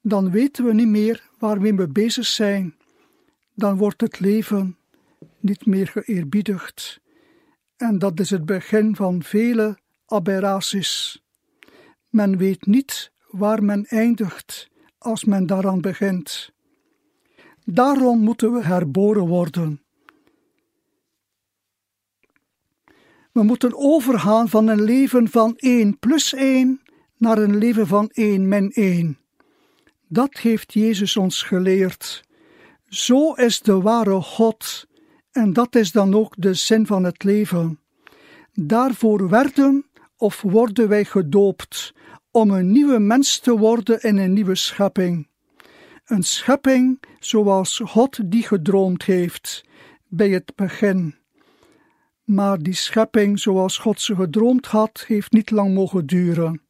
Dan 0.00 0.30
weten 0.30 0.64
we 0.64 0.74
niet 0.74 0.88
meer 0.88 1.28
waarmee 1.38 1.74
we 1.74 1.88
bezig 1.88 2.26
zijn. 2.26 2.74
Dan 3.54 3.76
wordt 3.76 4.00
het 4.00 4.20
leven 4.20 4.76
niet 5.40 5.66
meer 5.66 5.86
geëerbiedigd. 5.86 7.00
En 7.76 7.98
dat 7.98 8.20
is 8.20 8.30
het 8.30 8.46
begin 8.46 8.96
van 8.96 9.22
vele 9.22 9.78
aberraties. 10.06 11.22
Men 12.10 12.36
weet 12.36 12.66
niet 12.66 13.12
waar 13.28 13.64
men 13.64 13.84
eindigt 13.84 14.68
als 14.98 15.24
men 15.24 15.46
daaraan 15.46 15.80
begint. 15.80 16.52
Daarom 17.64 18.20
moeten 18.20 18.52
we 18.52 18.64
herboren 18.64 19.26
worden. 19.26 19.82
We 23.32 23.42
moeten 23.42 23.74
overgaan 23.74 24.48
van 24.48 24.68
een 24.68 24.82
leven 24.82 25.28
van 25.28 25.56
1 25.56 25.98
plus 25.98 26.34
1 26.34 26.80
naar 27.16 27.38
een 27.38 27.56
leven 27.56 27.86
van 27.86 28.08
1 28.12 28.48
min 28.48 28.70
1. 28.70 29.18
Dat 30.08 30.36
heeft 30.38 30.72
Jezus 30.72 31.16
ons 31.16 31.42
geleerd. 31.42 32.24
Zo 32.88 33.32
is 33.32 33.60
de 33.60 33.80
ware 33.80 34.20
God, 34.20 34.86
en 35.32 35.52
dat 35.52 35.74
is 35.74 35.92
dan 35.92 36.14
ook 36.14 36.34
de 36.36 36.54
zin 36.54 36.86
van 36.86 37.04
het 37.04 37.24
leven. 37.24 37.80
Daarvoor 38.52 39.28
werden 39.28 39.86
of 40.16 40.42
worden 40.42 40.88
wij 40.88 41.04
gedoopt, 41.04 41.94
om 42.30 42.50
een 42.50 42.70
nieuwe 42.70 42.98
mens 42.98 43.38
te 43.38 43.58
worden 43.58 44.00
in 44.00 44.16
een 44.16 44.32
nieuwe 44.32 44.54
schepping. 44.54 45.28
Een 46.04 46.22
schepping 46.22 47.02
zoals 47.18 47.80
God 47.84 48.30
die 48.30 48.42
gedroomd 48.42 49.04
heeft 49.04 49.64
bij 50.06 50.28
het 50.28 50.52
begin. 50.54 51.14
Maar 52.24 52.58
die 52.58 52.74
schepping 52.74 53.38
zoals 53.38 53.78
God 53.78 54.00
ze 54.00 54.14
gedroomd 54.14 54.66
had, 54.66 55.04
heeft 55.06 55.32
niet 55.32 55.50
lang 55.50 55.74
mogen 55.74 56.06
duren. 56.06 56.62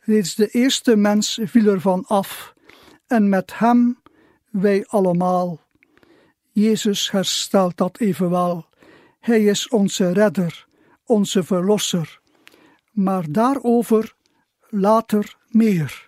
Reeds 0.00 0.34
de 0.34 0.48
eerste 0.48 0.96
mens 0.96 1.38
viel 1.42 1.66
ervan 1.66 2.04
af, 2.04 2.54
en 3.06 3.28
met 3.28 3.58
hem 3.58 3.98
wij 4.50 4.84
allemaal. 4.86 5.60
Jezus 6.50 7.10
herstelt 7.10 7.76
dat 7.76 7.98
evenwel. 7.98 8.66
Hij 9.20 9.44
is 9.44 9.68
onze 9.68 10.12
redder, 10.12 10.66
onze 11.04 11.42
verlosser. 11.42 12.20
Maar 12.92 13.24
daarover 13.30 14.14
later 14.68 15.36
meer. 15.48 16.05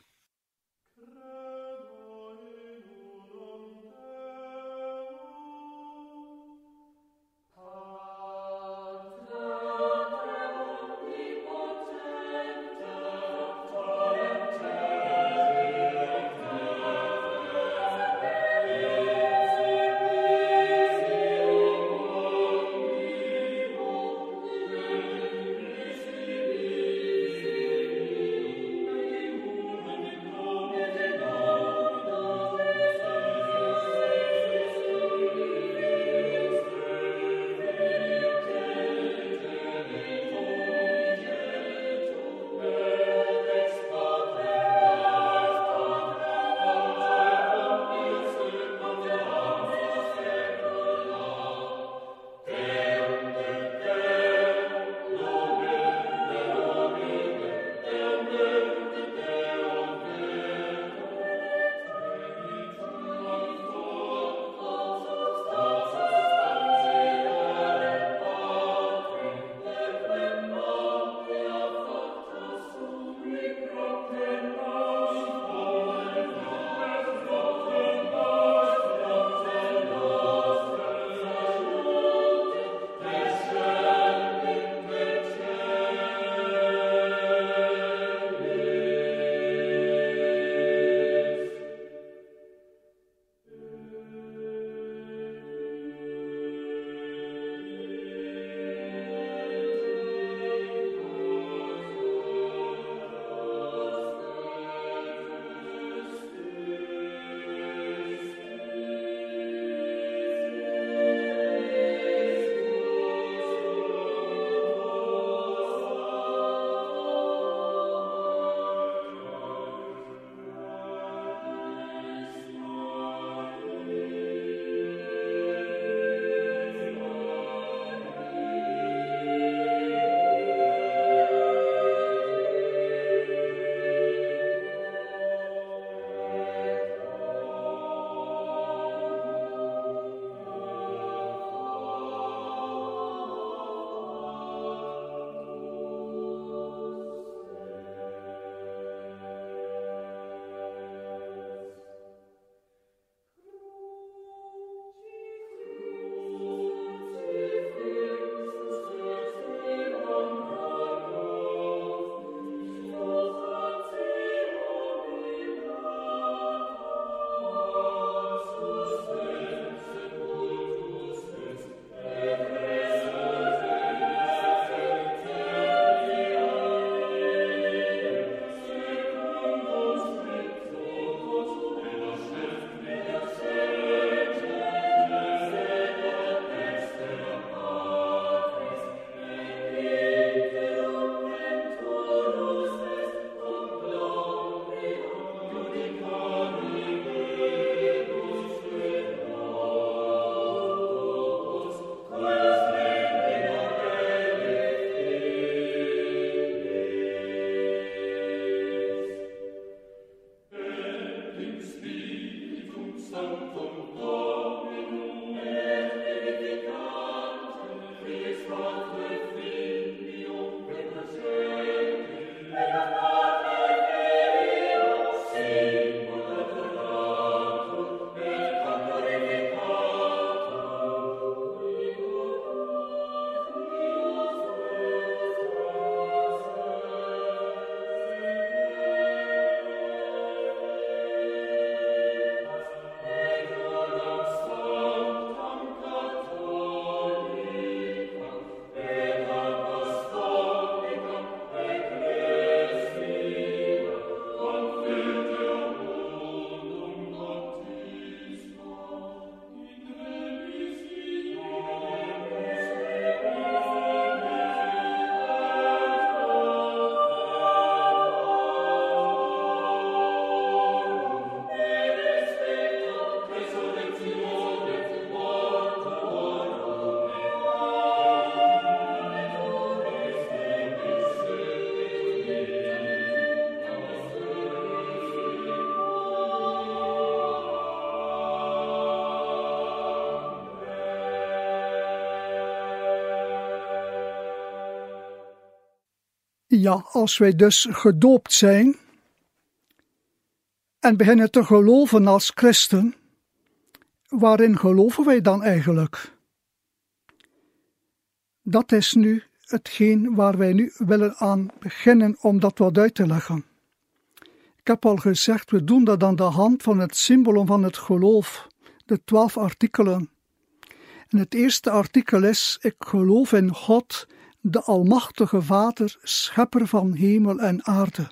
Ja, 296.61 296.85
als 296.93 297.19
wij 297.19 297.35
dus 297.35 297.67
gedoopt 297.71 298.33
zijn 298.33 298.77
en 300.81 300.97
beginnen 300.97 301.31
te 301.31 301.45
geloven 301.45 302.07
als 302.07 302.33
christen, 302.35 302.95
waarin 304.09 304.59
geloven 304.59 305.05
wij 305.05 305.21
dan 305.21 305.43
eigenlijk? 305.43 306.13
Dat 308.43 308.73
is 308.73 308.95
nu 308.95 309.23
hetgeen 309.41 310.15
waar 310.15 310.37
wij 310.37 310.53
nu 310.53 310.73
willen 310.77 311.15
aan 311.17 311.49
beginnen 311.59 312.17
om 312.21 312.41
dat 312.41 312.59
wat 312.59 312.79
uit 312.79 312.95
te 312.95 313.07
leggen. 313.07 313.45
Ik 314.57 314.67
heb 314.67 314.87
al 314.87 314.97
gezegd, 314.97 315.51
we 315.51 315.65
doen 315.65 315.85
dat 315.85 316.03
aan 316.03 316.17
de 316.17 316.23
hand 316.23 316.63
van 316.63 316.79
het 316.79 316.97
symbool 316.97 317.47
van 317.47 317.63
het 317.63 317.77
geloof, 317.77 318.49
de 318.85 319.05
twaalf 319.05 319.37
artikelen. 319.37 320.11
En 321.09 321.19
het 321.19 321.35
eerste 321.35 321.71
artikel 321.71 322.25
is: 322.25 322.59
Ik 322.61 322.75
geloof 322.79 323.33
in 323.33 323.55
God, 323.55 324.07
de 324.41 324.63
Almachtige 324.63 325.43
Vader, 325.43 325.97
Schepper 326.03 326.67
van 326.67 326.93
hemel 326.93 327.39
en 327.39 327.67
aarde. 327.67 328.11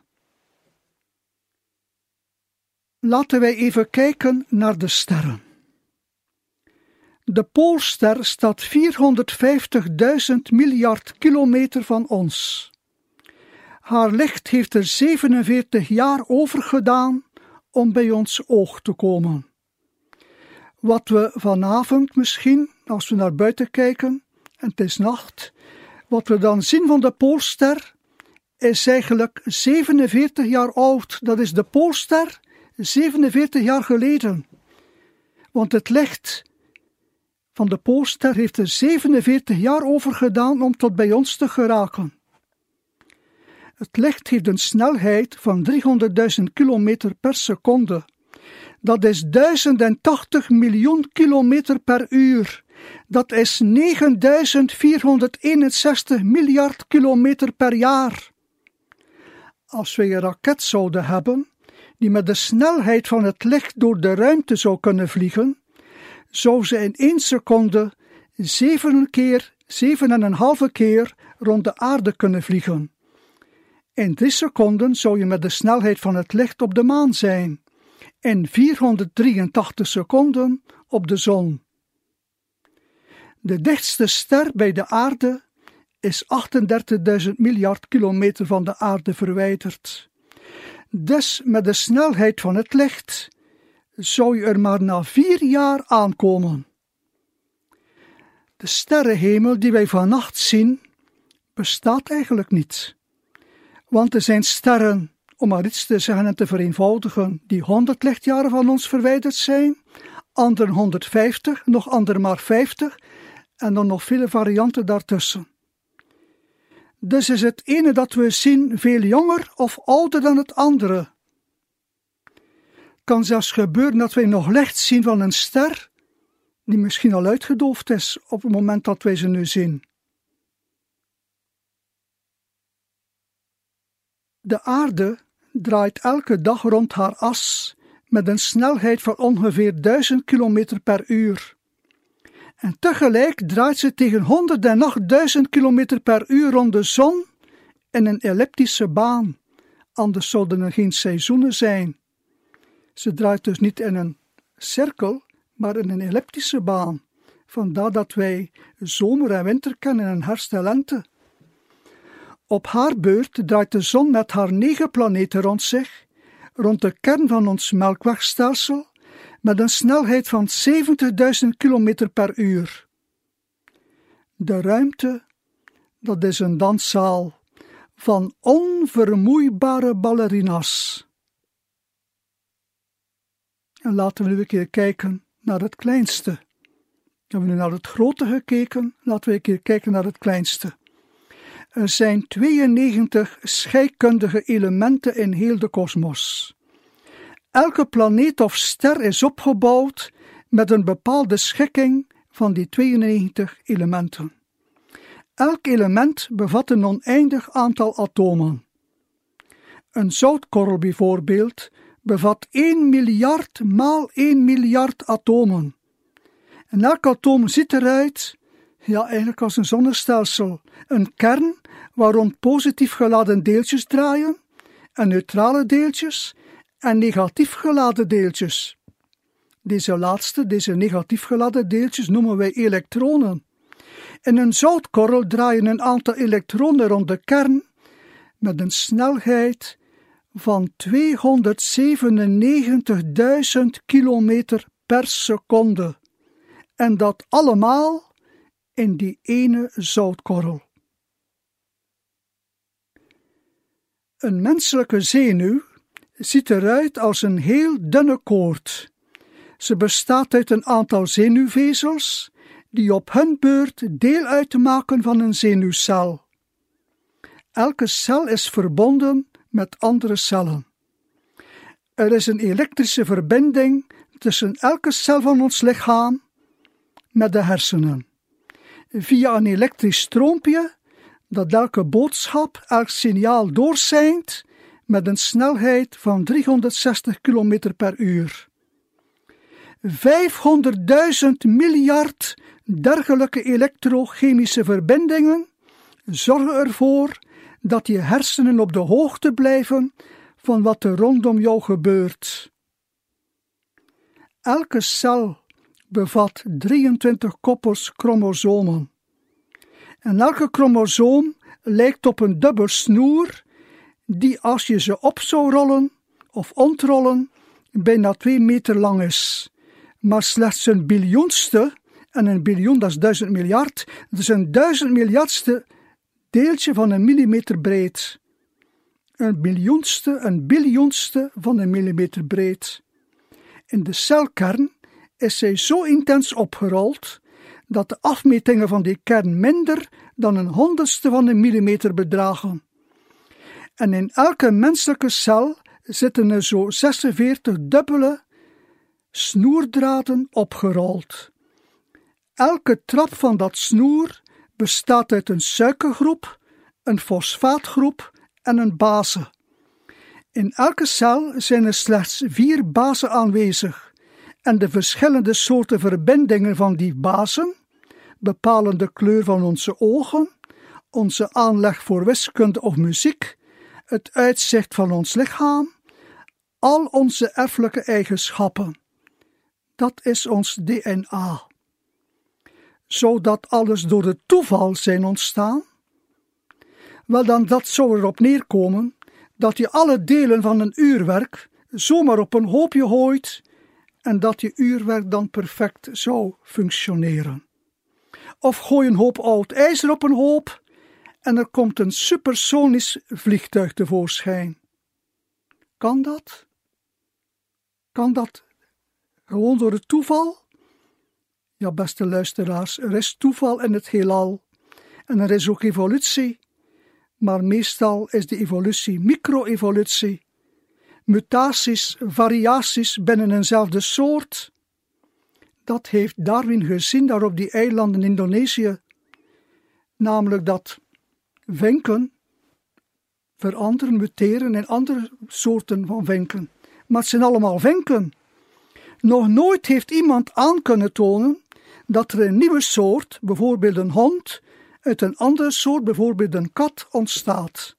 Laten 2.99 3.41
wij 3.41 3.55
even 3.57 3.91
kijken 3.91 4.47
naar 4.49 4.79
de 4.79 4.89
sterren. 4.89 5.43
De 7.25 7.43
Poolster 7.43 8.25
staat 8.25 8.69
450.000 10.31 10.37
miljard 10.51 11.19
kilometer 11.19 11.83
van 11.83 12.09
ons. 12.09 12.71
Haar 13.81 14.11
licht 14.11 14.49
heeft 14.49 14.75
er 14.75 14.85
47 14.85 15.89
jaar 15.89 16.25
over 16.27 16.63
gedaan 16.63 17.25
om 17.71 17.93
bij 17.93 18.11
ons 18.11 18.43
oog 18.47 18.81
te 18.81 18.93
komen. 18.93 19.47
Wat 20.81 21.09
we 21.09 21.31
vanavond 21.35 22.17
misschien, 22.17 22.71
als 22.87 23.09
we 23.09 23.15
naar 23.15 23.35
buiten 23.35 23.71
kijken 23.71 24.25
en 24.57 24.69
het 24.69 24.81
is 24.81 24.97
nacht, 24.97 25.53
wat 26.09 26.29
we 26.29 26.39
dan 26.39 26.63
zien 26.63 26.87
van 26.87 27.01
de 27.01 27.11
Poolster 27.11 27.95
is 28.59 28.87
eigenlijk 28.87 29.41
47 29.45 30.47
jaar 30.47 30.73
oud. 30.73 31.19
Dat 31.21 31.39
is 31.39 31.53
de 31.53 31.63
Poolster 31.63 32.41
47 32.77 33.63
jaar 33.63 33.85
geleden. 33.85 34.47
Want 35.53 35.73
het 35.73 35.89
licht 35.89 36.43
van 37.53 37.67
de 37.67 37.77
Poolster 37.77 38.35
heeft 38.35 38.57
er 38.57 38.69
47 38.69 39.59
jaar 39.59 39.83
over 39.83 40.15
gedaan 40.15 40.63
om 40.63 40.77
tot 40.77 40.97
bij 40.97 41.13
ons 41.13 41.37
te 41.37 41.49
geraken. 41.49 42.15
Het 43.75 43.97
licht 43.97 44.29
heeft 44.29 44.49
een 44.49 44.59
snelheid 44.59 45.37
van 45.39 45.67
300.000 46.39 46.45
kilometer 46.53 47.15
per 47.15 47.35
seconde. 47.35 48.05
Dat 48.81 49.05
is 49.05 49.23
1080 49.23 50.51
miljoen 50.51 51.09
kilometer 51.13 51.79
per 51.79 52.07
uur. 52.09 52.65
Dat 53.07 53.33
is 53.33 53.61
9461 53.61 56.23
miljard 56.23 56.85
kilometer 56.89 57.53
per 57.53 57.75
jaar. 57.75 58.31
Als 59.67 59.97
we 59.97 60.05
een 60.05 60.21
raket 60.21 60.63
zouden 60.63 61.05
hebben, 61.05 61.49
die 61.99 62.11
met 62.11 62.27
de 62.27 62.35
snelheid 62.35 63.09
van 63.09 63.25
het 63.25 63.45
licht 63.45 63.81
door 63.81 64.01
de 64.01 64.15
ruimte 64.15 64.57
zou 64.57 64.81
kunnen 64.81 65.09
vliegen, 65.09 65.59
zou 66.31 66.65
ze 66.65 66.77
in 66.77 66.95
één 66.95 67.21
seconde 67.21 67.93
zeven 68.35 69.11
keer, 69.11 69.55
zeven 69.67 70.11
en 70.11 70.23
een 70.23 70.33
halve 70.33 70.73
keer 70.73 71.15
rond 71.39 71.65
de 71.65 71.77
aarde 71.77 72.17
kunnen 72.17 72.43
vliegen. 72.43 72.91
In 73.95 74.15
drie 74.15 74.31
seconden 74.31 74.95
zou 74.95 75.19
je 75.19 75.27
met 75.27 75.43
de 75.43 75.49
snelheid 75.49 75.99
van 75.99 76.15
het 76.15 76.33
licht 76.33 76.63
op 76.63 76.75
de 76.75 76.83
maan 76.83 77.15
zijn. 77.15 77.63
In 78.21 78.49
483 78.49 79.87
seconden 79.87 80.63
op 80.89 81.07
de 81.07 81.17
zon. 81.17 81.66
De 83.41 83.61
dichtste 83.61 84.07
ster 84.07 84.51
bij 84.55 84.73
de 84.73 84.89
aarde 84.89 85.43
is 86.01 86.25
38.000 87.25 87.31
miljard 87.37 87.89
kilometer 87.89 88.47
van 88.47 88.65
de 88.65 88.79
aarde 88.79 89.15
verwijderd. 89.15 90.11
Dus 90.91 91.41
met 91.45 91.65
de 91.65 91.73
snelheid 91.73 92.41
van 92.41 92.55
het 92.55 92.73
licht 92.73 93.29
zou 93.95 94.39
je 94.39 94.45
er 94.45 94.61
maar 94.61 94.83
na 94.83 95.03
vier 95.03 95.45
jaar 95.45 95.83
aankomen. 95.87 96.67
De 98.57 98.67
sterrenhemel 98.67 99.59
die 99.59 99.73
wij 99.73 99.87
vannacht 99.87 100.37
zien, 100.37 100.81
bestaat 101.55 102.11
eigenlijk 102.11 102.51
niet. 102.51 102.97
Want 103.89 104.15
er 104.15 104.23
zijn 104.23 104.43
sterren, 104.43 105.13
om 105.37 105.49
maar 105.49 105.65
iets 105.67 105.87
te 105.87 105.99
zeggen 105.99 106.27
en 106.27 106.35
te 106.35 106.47
vereenvoudigen, 106.47 107.41
die 107.47 107.61
100 107.61 108.03
lichtjaren 108.03 108.51
van 108.51 108.69
ons 108.69 108.89
verwijderd 108.89 109.35
zijn, 109.35 109.77
anderen 110.33 110.75
150, 110.75 111.67
nog 111.67 111.91
anderen 111.91 112.21
maar 112.21 112.39
50 112.39 112.99
en 113.57 113.75
dan 113.75 113.87
nog 113.87 114.05
vele 114.05 114.29
varianten 114.29 114.87
daartussen. 114.87 115.49
Dus 116.99 117.29
is 117.29 117.43
het 117.43 117.63
ene 117.65 117.93
dat 117.93 118.13
we 118.13 118.31
zien 118.31 118.79
veel 118.79 119.03
jonger 119.03 119.53
of 119.55 119.79
ouder 119.85 120.21
dan 120.21 120.37
het 120.37 120.55
andere 120.55 121.15
kan 123.07 123.25
zelfs 123.25 123.53
gebeuren 123.53 123.99
dat 123.99 124.15
wij 124.15 124.27
nog 124.27 124.49
licht 124.49 124.77
zien 124.77 125.03
van 125.03 125.21
een 125.21 125.33
ster 125.33 125.91
die 126.65 126.79
misschien 126.79 127.15
al 127.15 127.27
uitgedoofd 127.27 127.91
is 127.91 128.19
op 128.29 128.43
het 128.43 128.53
moment 128.53 128.85
dat 128.85 129.03
wij 129.03 129.17
ze 129.17 129.29
nu 129.29 129.47
zien. 129.47 129.83
De 134.41 134.63
aarde 134.63 135.19
draait 135.53 135.99
elke 135.99 136.41
dag 136.41 136.63
rond 136.63 136.93
haar 136.93 137.17
as 137.17 137.77
met 138.07 138.29
een 138.29 138.39
snelheid 138.39 139.03
van 139.03 139.17
ongeveer 139.17 139.83
1000 139.83 140.25
km 140.25 140.79
per 140.83 141.05
uur. 141.11 141.56
En 142.57 142.77
tegelijk 142.79 143.49
draait 143.49 143.79
ze 143.79 143.95
tegen 143.95 144.23
108.000 145.37 145.41
km 145.51 145.99
per 146.03 146.25
uur 146.27 146.51
rond 146.51 146.73
de 146.73 146.83
zon 146.83 147.25
in 147.91 148.07
een 148.07 148.21
elliptische 148.21 148.89
baan, 148.89 149.39
anders 149.93 150.31
zouden 150.31 150.61
er 150.61 150.73
geen 150.73 150.93
seizoenen 150.93 151.55
zijn. 151.55 151.97
Ze 152.95 153.15
draait 153.15 153.45
dus 153.45 153.59
niet 153.59 153.81
in 153.81 153.95
een 153.95 154.17
cirkel, 154.57 155.23
maar 155.53 155.77
in 155.77 155.91
een 155.91 156.01
elliptische 156.01 156.61
baan. 156.61 157.03
Vandaar 157.47 157.93
dat 157.93 158.15
wij 158.15 158.51
zomer 158.79 159.31
en 159.31 159.45
winter 159.45 159.77
kennen 159.79 160.07
en 160.07 160.23
herfst 160.23 160.53
en 160.53 160.63
lente. 160.63 161.05
Op 162.47 162.67
haar 162.67 162.99
beurt 162.99 163.43
draait 163.47 163.73
de 163.73 163.81
zon 163.81 164.11
met 164.11 164.33
haar 164.33 164.53
negen 164.53 164.91
planeten 164.91 165.41
rond 165.41 165.63
zich, 165.63 166.07
rond 166.55 166.81
de 166.81 166.97
kern 167.01 167.29
van 167.29 167.47
ons 167.47 167.73
melkwegstelsel, 167.73 168.87
met 169.47 169.61
een 169.61 169.69
snelheid 169.69 170.29
van 170.29 170.49
70.000 170.49 171.49
km 171.57 172.09
per 172.13 172.39
uur. 172.39 172.87
De 174.35 174.61
ruimte, 174.61 175.25
dat 175.99 176.25
is 176.25 176.39
een 176.39 176.57
danszaal 176.57 177.41
van 177.95 178.35
onvermoeibare 178.41 179.95
ballerina's. 179.95 181.07
En 183.81 183.95
laten 183.95 184.25
we 184.25 184.31
nu 184.31 184.39
een 184.39 184.47
keer 184.47 184.69
kijken 184.69 185.25
naar 185.41 185.61
het 185.61 185.77
kleinste. 185.77 186.39
Hebben 187.27 187.49
we 187.49 187.55
nu 187.55 187.61
naar 187.61 187.73
het 187.73 187.87
grote 187.87 188.27
gekeken, 188.27 188.95
laten 189.01 189.29
we 189.29 189.35
een 189.35 189.41
keer 189.41 189.61
kijken 189.61 189.93
naar 189.93 190.05
het 190.05 190.19
kleinste. 190.19 190.77
Er 191.71 191.89
zijn 191.89 192.27
92 192.29 193.39
scheikundige 193.43 194.43
elementen 194.43 195.17
in 195.17 195.33
heel 195.33 195.59
de 195.59 195.69
kosmos. 195.69 196.56
Elke 197.57 197.85
planeet 197.85 198.41
of 198.41 198.57
ster 198.57 199.01
is 199.01 199.23
opgebouwd 199.23 200.13
met 200.49 200.71
een 200.71 200.85
bepaalde 200.85 201.37
schikking 201.37 202.07
van 202.31 202.53
die 202.53 202.69
92 202.69 203.61
elementen. 203.65 204.33
Elk 205.35 205.67
element 205.67 206.29
bevat 206.31 206.71
een 206.71 206.85
oneindig 206.85 207.51
aantal 207.51 207.97
atomen. 207.99 208.65
Een 209.91 210.13
zoutkorrel 210.13 210.79
bijvoorbeeld 210.79 211.71
bevat 212.01 212.47
1 212.51 212.89
miljard 212.89 213.61
maal 213.65 214.11
1 214.13 214.45
miljard 214.45 215.07
atomen. 215.07 215.77
En 216.69 216.85
elk 216.85 217.07
atoom 217.07 217.49
ziet 217.49 217.73
eruit, 217.73 218.37
ja, 218.85 219.07
eigenlijk 219.07 219.43
als 219.43 219.57
een 219.57 219.65
zonnestelsel, 219.65 220.61
een 220.87 221.15
kern 221.15 221.55
waar 221.95 222.13
rond 222.13 222.41
positief 222.41 222.93
geladen 222.93 223.43
deeltjes 223.43 223.85
draaien, 223.85 224.37
en 224.93 225.09
neutrale 225.09 225.67
deeltjes 225.67 226.35
en 226.79 226.99
negatief 226.99 227.53
geladen 227.53 228.09
deeltjes. 228.09 228.79
Deze 229.63 229.99
laatste, 229.99 230.47
deze 230.47 230.75
negatief 230.75 231.23
geladen 231.23 231.69
deeltjes, 231.69 232.09
noemen 232.09 232.37
wij 232.37 232.53
elektronen. 232.53 233.45
In 234.23 234.37
een 234.37 234.53
zoutkorrel 234.53 235.27
draaien 235.27 235.67
een 235.67 235.83
aantal 235.83 236.15
elektronen 236.15 236.89
rond 236.89 237.09
de 237.09 237.17
kern 237.17 237.65
met 238.39 238.61
een 238.61 238.71
snelheid 238.71 239.79
van 240.33 240.71
297.000 240.89 240.91
kilometer 243.87 244.67
per 244.87 245.07
seconde. 245.07 245.97
En 246.75 246.97
dat 246.97 247.27
allemaal 247.29 248.15
in 248.75 248.97
die 248.97 249.19
ene 249.23 249.71
zoutkorrel. 249.75 250.63
Een 254.17 254.43
menselijke 254.43 255.01
zenuw 255.01 255.63
ziet 256.17 256.51
eruit 256.51 256.99
als 256.99 257.23
een 257.23 257.39
heel 257.39 257.77
dunne 257.81 258.19
koord. 258.19 258.93
Ze 259.57 259.77
bestaat 259.77 260.35
uit 260.35 260.51
een 260.51 260.67
aantal 260.67 261.07
zenuwvezels 261.07 262.31
die 262.71 262.95
op 262.95 263.13
hun 263.13 263.37
beurt 263.41 263.83
deel 263.91 264.25
uitmaken 264.25 265.03
van 265.03 265.21
een 265.21 265.35
zenuwcel. 265.35 266.25
Elke 267.53 267.87
cel 267.87 268.29
is 268.29 268.49
verbonden 268.49 269.31
met 269.49 269.77
andere 269.79 270.17
cellen. 270.17 270.67
Er 271.95 272.13
is 272.13 272.27
een 272.27 272.39
elektrische 272.39 273.05
verbinding 273.05 273.87
tussen 274.19 274.55
elke 274.55 274.93
cel 274.93 275.21
van 275.21 275.41
ons 275.41 275.61
lichaam 275.61 276.23
met 277.11 277.33
de 277.33 277.43
hersenen. 277.43 278.07
Via 278.91 279.37
een 279.37 279.47
elektrisch 279.47 280.01
stroompje 280.01 280.75
dat 281.29 281.53
elke 281.53 281.85
boodschap, 281.85 282.65
elk 282.67 282.89
signaal 282.89 283.53
doorseint 283.53 284.45
met 284.87 285.07
een 285.07 285.17
snelheid 285.17 285.97
van 285.97 286.25
360 286.25 287.21
km 287.21 287.59
per 287.77 287.99
uur. 287.99 288.49
500.000 289.87 289.93
miljard 291.47 292.35
dergelijke 292.65 293.43
elektrochemische 293.43 294.65
verbindingen 294.65 295.47
zorgen 296.05 296.55
ervoor 296.55 297.19
dat 297.61 297.87
je 297.87 297.99
hersenen 297.99 298.61
op 298.61 298.73
de 298.73 298.79
hoogte 298.79 299.33
blijven 299.33 299.93
van 300.37 300.63
wat 300.63 300.85
er 300.85 300.97
rondom 300.97 301.41
jou 301.41 301.61
gebeurt. 301.61 302.53
Elke 304.41 304.81
cel 304.81 305.39
bevat 305.89 306.43
23 306.59 307.41
koppels 307.41 307.93
chromosomen. 307.97 308.91
En 309.99 310.21
elke 310.21 310.49
chromosoom 310.51 311.35
lijkt 311.63 312.07
op 312.07 312.21
een 312.21 312.39
dubbel 312.39 312.69
snoer 312.69 313.45
die 314.07 314.41
als 314.41 314.67
je 314.67 314.81
ze 314.81 315.01
op 315.01 315.19
zou 315.19 315.51
rollen 315.51 315.93
of 316.31 316.53
ontrollen 316.53 317.31
bijna 317.71 318.13
2 318.13 318.41
meter 318.41 318.77
lang 318.77 319.03
is. 319.03 319.51
Maar 319.99 320.23
slechts 320.23 320.67
een 320.67 320.87
biljoenste, 320.87 321.73
en 322.11 322.27
een 322.27 322.43
biljoen 322.43 322.79
dat 322.79 322.91
is 322.91 322.97
duizend 322.97 323.31
miljard, 323.31 323.87
dus 324.11 324.29
een 324.29 324.53
duizend 324.53 324.91
miljardste 324.91 325.65
deeltje 326.31 326.75
van 326.75 326.91
een 326.91 327.05
millimeter 327.05 327.59
breed. 327.59 328.21
Een 329.17 329.41
biljoenste, 329.41 330.19
een 330.21 330.47
biljoenste 330.47 331.31
van 331.35 331.59
een 331.59 331.71
millimeter 331.71 332.25
breed. 332.25 332.83
In 333.67 333.83
de 333.83 333.93
celkern 333.93 334.73
is 335.17 335.39
zij 335.39 335.57
zo 335.57 335.83
intens 335.83 336.35
opgerold 336.35 337.21
dat 337.67 337.89
de 337.89 337.97
afmetingen 338.01 338.69
van 338.69 338.83
die 338.83 338.99
kern 339.03 339.41
minder 339.41 339.89
dan 340.15 340.37
een 340.37 340.47
honderdste 340.47 341.11
van 341.11 341.27
een 341.27 341.41
millimeter 341.41 341.95
bedragen. 341.95 342.66
En 343.77 343.93
in 343.93 344.11
elke 344.15 344.51
menselijke 344.51 345.09
cel 345.09 345.59
zitten 345.83 346.31
er 346.31 346.43
zo 346.43 346.71
46 346.71 347.57
dubbele 347.61 348.23
snoerdraden 349.11 350.29
opgerold. 350.31 351.31
Elke 352.35 352.83
trap 352.85 353.15
van 353.15 353.37
dat 353.37 353.57
snoer 353.57 354.21
bestaat 354.57 355.13
uit 355.13 355.29
een 355.29 355.41
suikergroep, 355.41 356.39
een 356.83 357.01
fosfaatgroep 357.01 358.13
en 358.43 358.59
een 358.59 358.77
base. 358.77 359.31
In 360.33 360.53
elke 360.53 360.87
cel 360.87 361.33
zijn 361.37 361.65
er 361.65 361.75
slechts 361.75 362.23
vier 362.27 362.71
basen 362.71 363.11
aanwezig 363.11 363.93
en 364.43 364.59
de 364.59 364.69
verschillende 364.69 365.33
soorten 365.33 365.81
verbindingen 365.81 366.57
van 366.57 366.77
die 366.77 366.95
bazen 366.95 367.55
bepalen 368.19 368.79
de 368.79 368.93
kleur 368.93 369.25
van 369.25 369.43
onze 369.43 369.81
ogen, 369.81 370.31
onze 370.91 371.33
aanleg 371.33 371.83
voor 371.83 372.05
wiskunde 372.05 372.61
of 372.61 372.77
muziek, 372.77 373.37
het 373.87 374.11
uitzicht 374.13 374.75
van 374.75 374.91
ons 374.91 375.15
lichaam, 375.15 375.73
al 376.59 376.85
onze 376.85 377.31
erfelijke 377.31 377.83
eigenschappen. 377.83 378.79
Dat 379.75 380.01
is 380.03 380.27
ons 380.27 380.55
DNA. 380.55 381.47
Zou 382.87 383.21
dat 383.21 383.49
alles 383.49 383.83
door 383.83 384.05
het 384.05 384.19
toeval 384.27 384.75
zijn 384.75 385.05
ontstaan? 385.05 385.65
Wel 387.07 387.25
dan, 387.25 387.47
dat 387.47 387.67
zou 387.69 387.99
erop 387.99 388.21
neerkomen 388.21 388.97
dat 389.35 389.59
je 389.59 389.71
alle 389.71 390.05
delen 390.05 390.43
van 390.43 390.61
een 390.61 390.73
uurwerk 390.75 391.49
zomaar 391.71 392.19
op 392.19 392.35
een 392.35 392.49
hoopje 392.49 392.87
gooit 392.87 393.43
en 394.01 394.21
dat 394.21 394.41
je 394.41 394.53
uurwerk 394.55 395.11
dan 395.11 395.31
perfect 395.31 395.89
zou 395.93 396.35
functioneren. 396.43 397.47
Of 398.39 398.59
gooi 398.59 398.89
een 398.89 398.97
hoop 398.97 399.19
oud 399.19 399.53
ijzer 399.53 399.91
op 399.91 400.03
een 400.03 400.15
hoop 400.15 400.63
en 401.27 401.37
er 401.37 401.47
komt 401.47 401.79
een 401.79 401.91
supersonisch 401.91 402.99
vliegtuig 403.07 403.73
tevoorschijn. 403.73 404.59
Kan 405.79 406.03
dat? 406.03 406.47
Kan 407.93 408.13
dat 408.13 408.45
gewoon 409.25 409.59
door 409.59 409.73
het 409.73 409.89
toeval? 409.89 410.39
Ja, 411.57 411.73
beste 411.73 412.07
luisteraars, 412.07 412.79
er 412.79 412.97
is 412.97 413.17
toeval 413.17 413.63
in 413.63 413.73
het 413.73 413.89
heelal 413.89 414.45
en 415.07 415.19
er 415.19 415.31
is 415.31 415.49
ook 415.49 415.63
evolutie, 415.63 416.39
maar 417.17 417.45
meestal 417.45 418.09
is 418.09 418.27
de 418.27 418.37
evolutie 418.37 419.01
micro-evolutie 419.01 420.27
mutaties, 421.07 421.97
variaties 422.01 422.99
binnen 423.03 423.31
eenzelfde 423.31 423.81
soort. 423.81 424.53
Dat 425.65 425.87
heeft 425.89 426.25
Darwin 426.25 426.65
gezien 426.65 427.07
daar 427.07 427.23
op 427.23 427.37
die 427.37 427.51
eilanden 427.51 428.03
in 428.03 428.09
Indonesië. 428.09 428.81
Namelijk 429.97 430.47
dat 430.47 430.79
vinken 431.47 432.13
veranderen, 433.37 433.97
muteren 433.97 434.55
in 434.55 434.67
andere 434.67 435.11
soorten 435.27 435.87
van 435.87 436.05
vinken. 436.05 436.51
Maar 436.87 437.01
het 437.01 437.11
zijn 437.11 437.23
allemaal 437.23 437.59
vinken. 437.59 438.13
Nog 439.01 439.29
nooit 439.29 439.67
heeft 439.67 439.91
iemand 439.91 440.35
aan 440.35 440.63
kunnen 440.63 440.93
tonen 440.93 441.43
dat 441.87 442.13
er 442.13 442.27
een 442.27 442.37
nieuwe 442.37 442.61
soort, 442.61 443.19
bijvoorbeeld 443.23 443.77
een 443.77 443.91
hond, 443.91 444.43
uit 444.81 445.03
een 445.03 445.17
andere 445.17 445.51
soort, 445.51 445.85
bijvoorbeeld 445.85 446.35
een 446.35 446.53
kat, 446.53 446.87
ontstaat. 446.91 447.77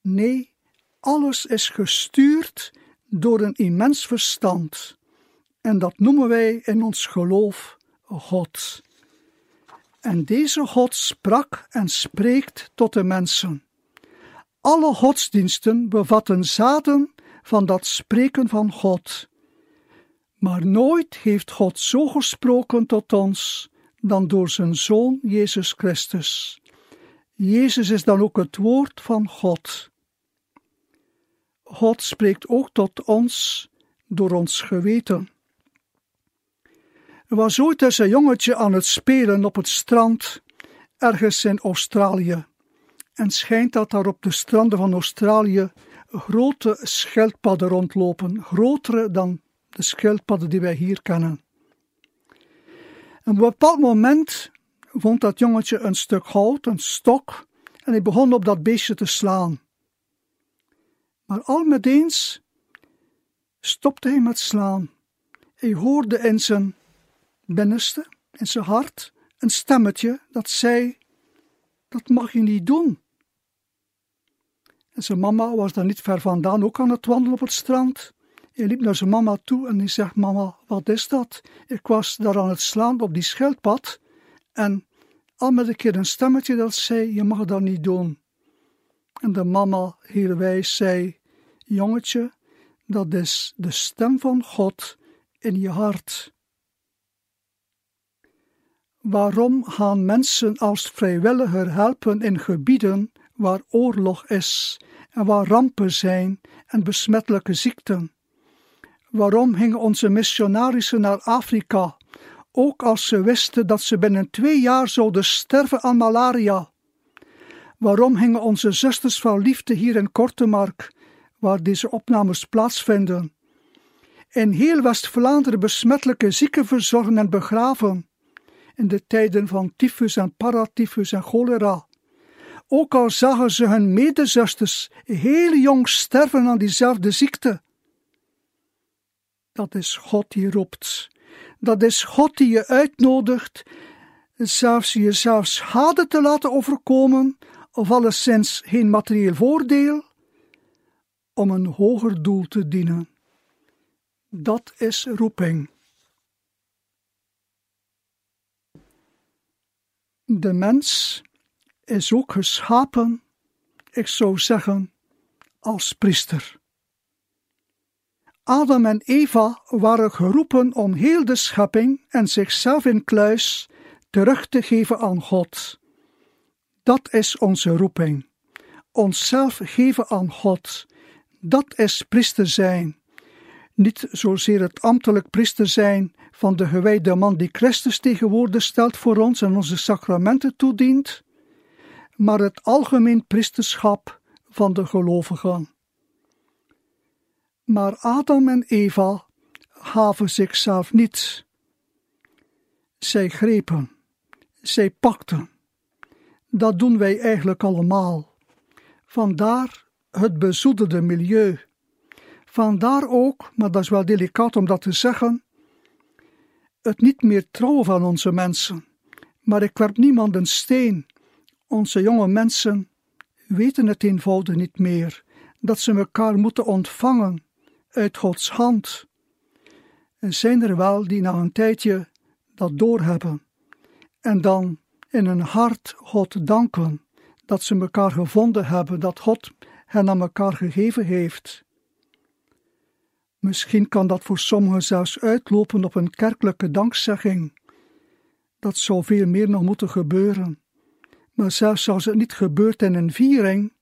Nee, 0.00 0.52
alles 1.00 1.46
is 1.46 1.68
gestuurd 1.68 2.72
door 3.06 3.40
een 3.40 3.54
immens 3.54 4.06
verstand. 4.06 4.98
En 5.60 5.78
dat 5.78 5.98
noemen 5.98 6.28
wij 6.28 6.60
in 6.64 6.82
ons 6.82 7.06
geloof 7.06 7.76
God. 8.02 8.82
En 10.00 10.24
deze 10.24 10.66
God 10.66 10.94
sprak 10.94 11.66
en 11.70 11.88
spreekt 11.88 12.70
tot 12.74 12.92
de 12.92 13.04
mensen. 13.04 13.64
Alle 14.60 14.94
godsdiensten 14.94 15.88
bevatten 15.88 16.44
zaden 16.44 17.14
van 17.42 17.66
dat 17.66 17.86
spreken 17.86 18.48
van 18.48 18.72
God. 18.72 19.28
Maar 20.34 20.66
nooit 20.66 21.16
heeft 21.16 21.50
God 21.50 21.78
zo 21.78 22.06
gesproken 22.06 22.86
tot 22.86 23.12
ons 23.12 23.70
dan 24.00 24.28
door 24.28 24.48
zijn 24.48 24.74
Zoon 24.74 25.18
Jezus 25.22 25.72
Christus. 25.76 26.60
Jezus 27.32 27.90
is 27.90 28.04
dan 28.04 28.20
ook 28.20 28.36
het 28.36 28.56
woord 28.56 29.00
van 29.00 29.28
God. 29.28 29.90
God 31.62 32.02
spreekt 32.02 32.48
ook 32.48 32.70
tot 32.72 33.04
ons 33.04 33.68
door 34.06 34.30
ons 34.30 34.60
geweten. 34.60 35.28
Was 37.30 37.60
ooit 37.60 37.82
eens 37.82 37.98
een 37.98 38.08
jongetje 38.08 38.56
aan 38.56 38.72
het 38.72 38.84
spelen 38.84 39.44
op 39.44 39.56
het 39.56 39.68
strand 39.68 40.42
ergens 40.96 41.44
in 41.44 41.58
Australië. 41.58 42.44
En 43.14 43.30
schijnt 43.30 43.72
dat 43.72 43.90
daar 43.90 44.06
op 44.06 44.22
de 44.22 44.30
stranden 44.30 44.78
van 44.78 44.92
Australië 44.92 45.70
grote 46.08 46.78
schildpadden 46.82 47.68
rondlopen, 47.68 48.42
grotere 48.42 49.10
dan 49.10 49.40
de 49.68 49.82
schildpadden 49.82 50.50
die 50.50 50.60
wij 50.60 50.74
hier 50.74 51.02
kennen. 51.02 51.44
En 53.22 53.32
op 53.32 53.34
een 53.34 53.34
bepaald 53.34 53.78
moment 53.78 54.50
vond 54.92 55.20
dat 55.20 55.38
jongetje 55.38 55.78
een 55.78 55.94
stuk 55.94 56.26
hout, 56.26 56.66
een 56.66 56.78
stok, 56.78 57.46
en 57.84 57.92
hij 57.92 58.02
begon 58.02 58.32
op 58.32 58.44
dat 58.44 58.62
beestje 58.62 58.94
te 58.94 59.06
slaan. 59.06 59.60
Maar 61.24 61.42
al 61.42 61.64
met 61.64 61.86
eens 61.86 62.42
stopte 63.60 64.08
hij 64.08 64.20
met 64.20 64.38
slaan. 64.38 64.90
Hij 65.54 65.72
hoorde 65.72 66.18
in 66.18 66.38
zijn 66.38 66.74
binnenste, 67.54 68.06
in 68.32 68.46
zijn 68.46 68.64
hart, 68.64 69.12
een 69.38 69.50
stemmetje 69.50 70.20
dat 70.30 70.48
zei: 70.48 70.96
Dat 71.88 72.08
mag 72.08 72.32
je 72.32 72.42
niet 72.42 72.66
doen. 72.66 72.98
En 74.92 75.02
zijn 75.02 75.18
mama 75.18 75.54
was 75.54 75.72
daar 75.72 75.84
niet 75.84 76.00
ver 76.00 76.20
vandaan, 76.20 76.64
ook 76.64 76.80
aan 76.80 76.90
het 76.90 77.06
wandelen 77.06 77.32
op 77.32 77.40
het 77.40 77.52
strand. 77.52 78.12
Hij 78.52 78.66
liep 78.66 78.80
naar 78.80 78.94
zijn 78.94 79.10
mama 79.10 79.36
toe 79.44 79.68
en 79.68 79.78
hij 79.78 79.88
zegt: 79.88 80.14
Mama, 80.14 80.56
wat 80.66 80.88
is 80.88 81.08
dat? 81.08 81.40
Ik 81.66 81.86
was 81.86 82.16
daar 82.16 82.38
aan 82.38 82.48
het 82.48 82.60
slaan 82.60 83.00
op 83.00 83.14
die 83.14 83.22
schildpad 83.22 84.00
en 84.52 84.86
al 85.36 85.50
met 85.50 85.68
een 85.68 85.76
keer 85.76 85.96
een 85.96 86.04
stemmetje 86.04 86.56
dat 86.56 86.74
zei: 86.74 87.14
Je 87.14 87.24
mag 87.24 87.44
dat 87.44 87.60
niet 87.60 87.84
doen. 87.84 88.18
En 89.20 89.32
de 89.32 89.44
mama, 89.44 89.96
heel 90.00 90.36
wijs, 90.36 90.76
zei: 90.76 91.18
Jongetje, 91.58 92.32
dat 92.86 93.14
is 93.14 93.52
de 93.56 93.70
stem 93.70 94.18
van 94.18 94.44
God 94.44 94.98
in 95.38 95.60
je 95.60 95.68
hart. 95.68 96.32
Waarom 99.00 99.64
gaan 99.64 100.04
mensen 100.04 100.56
als 100.58 100.90
vrijwilliger 100.94 101.72
helpen 101.72 102.20
in 102.20 102.38
gebieden 102.38 103.12
waar 103.34 103.60
oorlog 103.68 104.26
is 104.26 104.80
en 105.10 105.24
waar 105.24 105.46
rampen 105.46 105.92
zijn 105.92 106.40
en 106.66 106.84
besmettelijke 106.84 107.54
ziekten? 107.54 108.12
Waarom 109.10 109.54
gingen 109.54 109.78
onze 109.78 110.08
missionarissen 110.08 111.00
naar 111.00 111.20
Afrika, 111.22 111.96
ook 112.52 112.82
als 112.82 113.06
ze 113.06 113.22
wisten 113.22 113.66
dat 113.66 113.80
ze 113.80 113.98
binnen 113.98 114.30
twee 114.30 114.60
jaar 114.60 114.88
zouden 114.88 115.24
sterven 115.24 115.82
aan 115.82 115.96
malaria? 115.96 116.70
Waarom 117.78 118.16
hingen 118.16 118.42
onze 118.42 118.72
zusters 118.72 119.20
van 119.20 119.38
liefde 119.38 119.74
hier 119.74 119.96
in 119.96 120.12
Kortemark, 120.12 120.92
waar 121.38 121.62
deze 121.62 121.90
opnames 121.90 122.44
plaatsvinden? 122.44 123.34
In 124.30 124.50
heel 124.50 124.82
West-Vlaanderen 124.82 125.60
besmettelijke 125.60 126.30
zieken 126.30 126.66
verzorgen 126.66 127.18
en 127.18 127.30
begraven, 127.30 128.09
in 128.74 128.88
de 128.88 129.06
tijden 129.06 129.48
van 129.48 129.72
tyfus 129.76 130.16
en 130.16 130.34
paratyfus 130.36 131.12
en 131.12 131.22
cholera. 131.22 131.86
Ook 132.68 132.94
al 132.94 133.10
zagen 133.10 133.50
ze 133.50 133.66
hun 133.66 133.92
medezusters 133.92 134.90
heel 135.04 135.54
jong 135.54 135.88
sterven 135.88 136.46
aan 136.46 136.58
diezelfde 136.58 137.10
ziekte. 137.10 137.62
Dat 139.52 139.74
is 139.74 139.96
God 139.96 140.24
die 140.28 140.50
roept. 140.50 141.08
Dat 141.58 141.82
is 141.82 142.04
God 142.04 142.36
die 142.36 142.48
je 142.48 142.66
uitnodigt, 142.66 143.62
zelfs 144.36 144.92
jezelf 144.92 145.46
schade 145.46 146.06
te 146.06 146.22
laten 146.22 146.52
overkomen, 146.52 147.38
of 147.72 147.90
alleszins 147.90 148.62
geen 148.64 148.90
materieel 148.90 149.34
voordeel, 149.34 150.04
om 151.34 151.50
een 151.50 151.66
hoger 151.66 152.22
doel 152.22 152.44
te 152.44 152.68
dienen. 152.68 153.08
Dat 154.28 154.72
is 154.76 155.06
roeping. 155.14 155.70
De 160.32 160.52
mens 160.52 161.22
is 161.84 162.12
ook 162.12 162.32
geschapen, 162.32 163.22
ik 163.90 164.06
zou 164.06 164.38
zeggen, 164.38 164.92
als 165.60 165.92
priester. 165.92 166.58
Adam 168.42 168.86
en 168.86 169.02
Eva 169.04 169.62
waren 169.66 170.10
geroepen 170.10 170.74
om 170.74 170.92
heel 170.92 171.24
de 171.24 171.36
schepping 171.36 172.04
en 172.08 172.26
zichzelf 172.26 172.84
in 172.84 173.04
kluis 173.04 173.68
terug 174.10 174.46
te 174.46 174.62
geven 174.62 174.98
aan 174.98 175.22
God. 175.22 175.80
Dat 176.82 177.12
is 177.12 177.38
onze 177.38 177.76
roeping. 177.76 178.26
Onszelf 178.92 179.60
geven 179.62 180.08
aan 180.08 180.32
God. 180.32 180.86
Dat 181.40 181.78
is 181.78 182.02
priester 182.02 182.46
zijn. 182.46 182.98
Niet 183.74 184.06
zozeer 184.10 184.60
het 184.60 184.80
ambtelijk 184.80 185.30
priester 185.30 185.66
zijn 185.66 186.14
van 186.30 186.56
de 186.56 186.66
gewijde 186.66 187.14
man 187.14 187.36
die 187.36 187.48
Christus 187.52 187.98
tegenwoordig 187.98 188.62
stelt 188.62 188.96
voor 188.96 189.16
ons 189.16 189.42
en 189.42 189.56
onze 189.56 189.76
sacramenten 189.76 190.56
toedient, 190.56 191.22
maar 192.16 192.38
het 192.38 192.62
algemeen 192.62 193.26
priesterschap 193.26 194.20
van 194.48 194.72
de 194.72 194.86
gelovigen. 194.86 195.68
Maar 197.64 197.96
Adam 197.96 198.48
en 198.48 198.64
Eva 198.66 199.24
gaven 199.68 200.30
zichzelf 200.30 200.92
niets. 200.92 201.44
Zij 202.98 203.28
grepen, 203.28 203.90
zij 204.60 204.90
pakten. 204.90 205.50
Dat 206.48 206.78
doen 206.78 206.98
wij 206.98 207.20
eigenlijk 207.20 207.64
allemaal. 207.64 208.34
Vandaar 209.06 209.86
het 210.10 210.38
bezoedelde 210.38 211.00
milieu. 211.00 211.60
Vandaar 212.44 213.08
ook, 213.08 213.50
maar 213.54 213.70
dat 213.70 213.82
is 213.82 213.88
wel 213.88 214.04
delicaat 214.04 214.56
om 214.56 214.66
dat 214.66 214.80
te 214.80 214.92
zeggen, 214.92 215.42
het 216.82 217.00
niet 217.00 217.22
meer 217.22 217.46
trouwen 217.50 217.84
van 217.84 218.02
onze 218.02 218.32
mensen. 218.32 218.84
Maar 219.40 219.62
ik 219.62 219.78
werp 219.78 219.96
niemand 219.96 220.34
een 220.34 220.46
steen. 220.46 221.06
Onze 221.66 222.02
jonge 222.02 222.28
mensen 222.28 222.88
weten 223.46 223.86
het 223.86 224.04
eenvoudig 224.04 224.54
niet 224.54 224.78
meer, 224.78 225.24
dat 225.60 225.78
ze 225.78 225.92
elkaar 225.92 226.38
moeten 226.38 226.64
ontvangen 226.64 227.42
uit 227.90 228.16
Gods 228.16 228.50
hand. 228.50 229.06
En 230.18 230.34
zijn 230.34 230.62
er 230.62 230.76
wel 230.76 231.06
die 231.06 231.20
na 231.20 231.32
een 231.32 231.52
tijdje 231.52 232.08
dat 232.54 232.78
doorhebben 232.78 233.42
en 234.20 234.40
dan 234.40 234.78
in 235.10 235.26
hun 235.26 235.40
hart 235.40 235.94
God 235.96 236.46
danken 236.46 237.02
dat 237.44 237.62
ze 237.62 237.78
elkaar 237.78 238.10
gevonden 238.10 238.66
hebben, 238.66 239.00
dat 239.00 239.18
God 239.18 239.50
hen 239.86 240.10
aan 240.10 240.20
elkaar 240.20 240.52
gegeven 240.52 241.04
heeft. 241.04 241.64
Misschien 243.40 243.88
kan 243.88 244.06
dat 244.06 244.24
voor 244.24 244.38
sommigen 244.38 244.82
zelfs 244.82 245.20
uitlopen 245.20 245.84
op 245.84 245.94
een 245.94 246.10
kerkelijke 246.10 246.70
dankzegging. 246.70 247.58
Dat 248.58 248.76
zou 248.76 249.04
veel 249.04 249.26
meer 249.26 249.48
nog 249.48 249.62
moeten 249.62 249.88
gebeuren. 249.88 250.60
Maar 251.32 251.50
zelfs 251.50 251.88
als 251.88 252.04
het 252.04 252.14
niet 252.14 252.32
gebeurt 252.32 252.82
in 252.82 252.94
een 252.94 253.12
viering, 253.12 253.72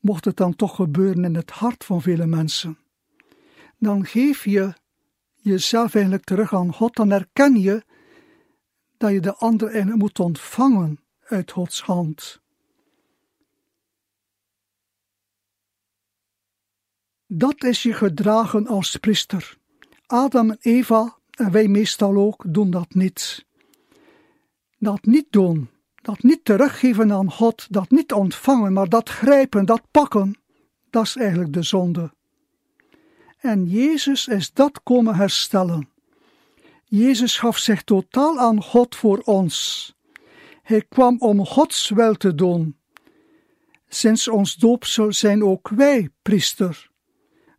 mocht 0.00 0.24
het 0.24 0.36
dan 0.36 0.56
toch 0.56 0.74
gebeuren 0.74 1.24
in 1.24 1.34
het 1.34 1.50
hart 1.50 1.84
van 1.84 2.02
vele 2.02 2.26
mensen. 2.26 2.78
Dan 3.78 4.04
geef 4.04 4.44
je 4.44 4.72
jezelf 5.34 5.94
eigenlijk 5.94 6.24
terug 6.24 6.54
aan 6.54 6.72
God, 6.72 6.96
dan 6.96 7.10
erken 7.10 7.60
je 7.60 7.84
dat 8.96 9.12
je 9.12 9.20
de 9.20 9.34
ander 9.34 9.68
eigenlijk 9.68 10.00
moet 10.00 10.18
ontvangen 10.18 11.00
uit 11.20 11.50
Gods 11.50 11.82
hand. 11.82 12.40
Dat 17.30 17.64
is 17.64 17.82
je 17.82 17.92
gedragen 17.92 18.66
als 18.66 18.96
priester. 18.96 19.58
Adam 20.06 20.50
en 20.50 20.56
Eva, 20.60 21.18
en 21.30 21.50
wij 21.50 21.68
meestal 21.68 22.16
ook, 22.16 22.44
doen 22.46 22.70
dat 22.70 22.94
niet. 22.94 23.46
Dat 24.78 25.04
niet 25.04 25.26
doen, 25.30 25.70
dat 26.02 26.22
niet 26.22 26.44
teruggeven 26.44 27.12
aan 27.12 27.32
God, 27.32 27.66
dat 27.70 27.90
niet 27.90 28.12
ontvangen, 28.12 28.72
maar 28.72 28.88
dat 28.88 29.08
grijpen, 29.08 29.66
dat 29.66 29.82
pakken, 29.90 30.40
dat 30.90 31.04
is 31.04 31.16
eigenlijk 31.16 31.52
de 31.52 31.62
zonde. 31.62 32.14
En 33.38 33.66
Jezus 33.66 34.26
is 34.26 34.52
dat 34.52 34.82
komen 34.82 35.14
herstellen. 35.14 35.88
Jezus 36.84 37.38
gaf 37.38 37.58
zich 37.58 37.82
totaal 37.82 38.38
aan 38.38 38.62
God 38.62 38.96
voor 38.96 39.18
ons. 39.18 39.94
Hij 40.62 40.84
kwam 40.88 41.16
om 41.18 41.46
Gods 41.46 41.88
wil 41.88 42.14
te 42.14 42.34
doen. 42.34 42.78
Sinds 43.88 44.28
ons 44.28 44.54
doop 44.54 44.84
zijn 45.08 45.44
ook 45.44 45.68
wij 45.68 46.10
priester. 46.22 46.87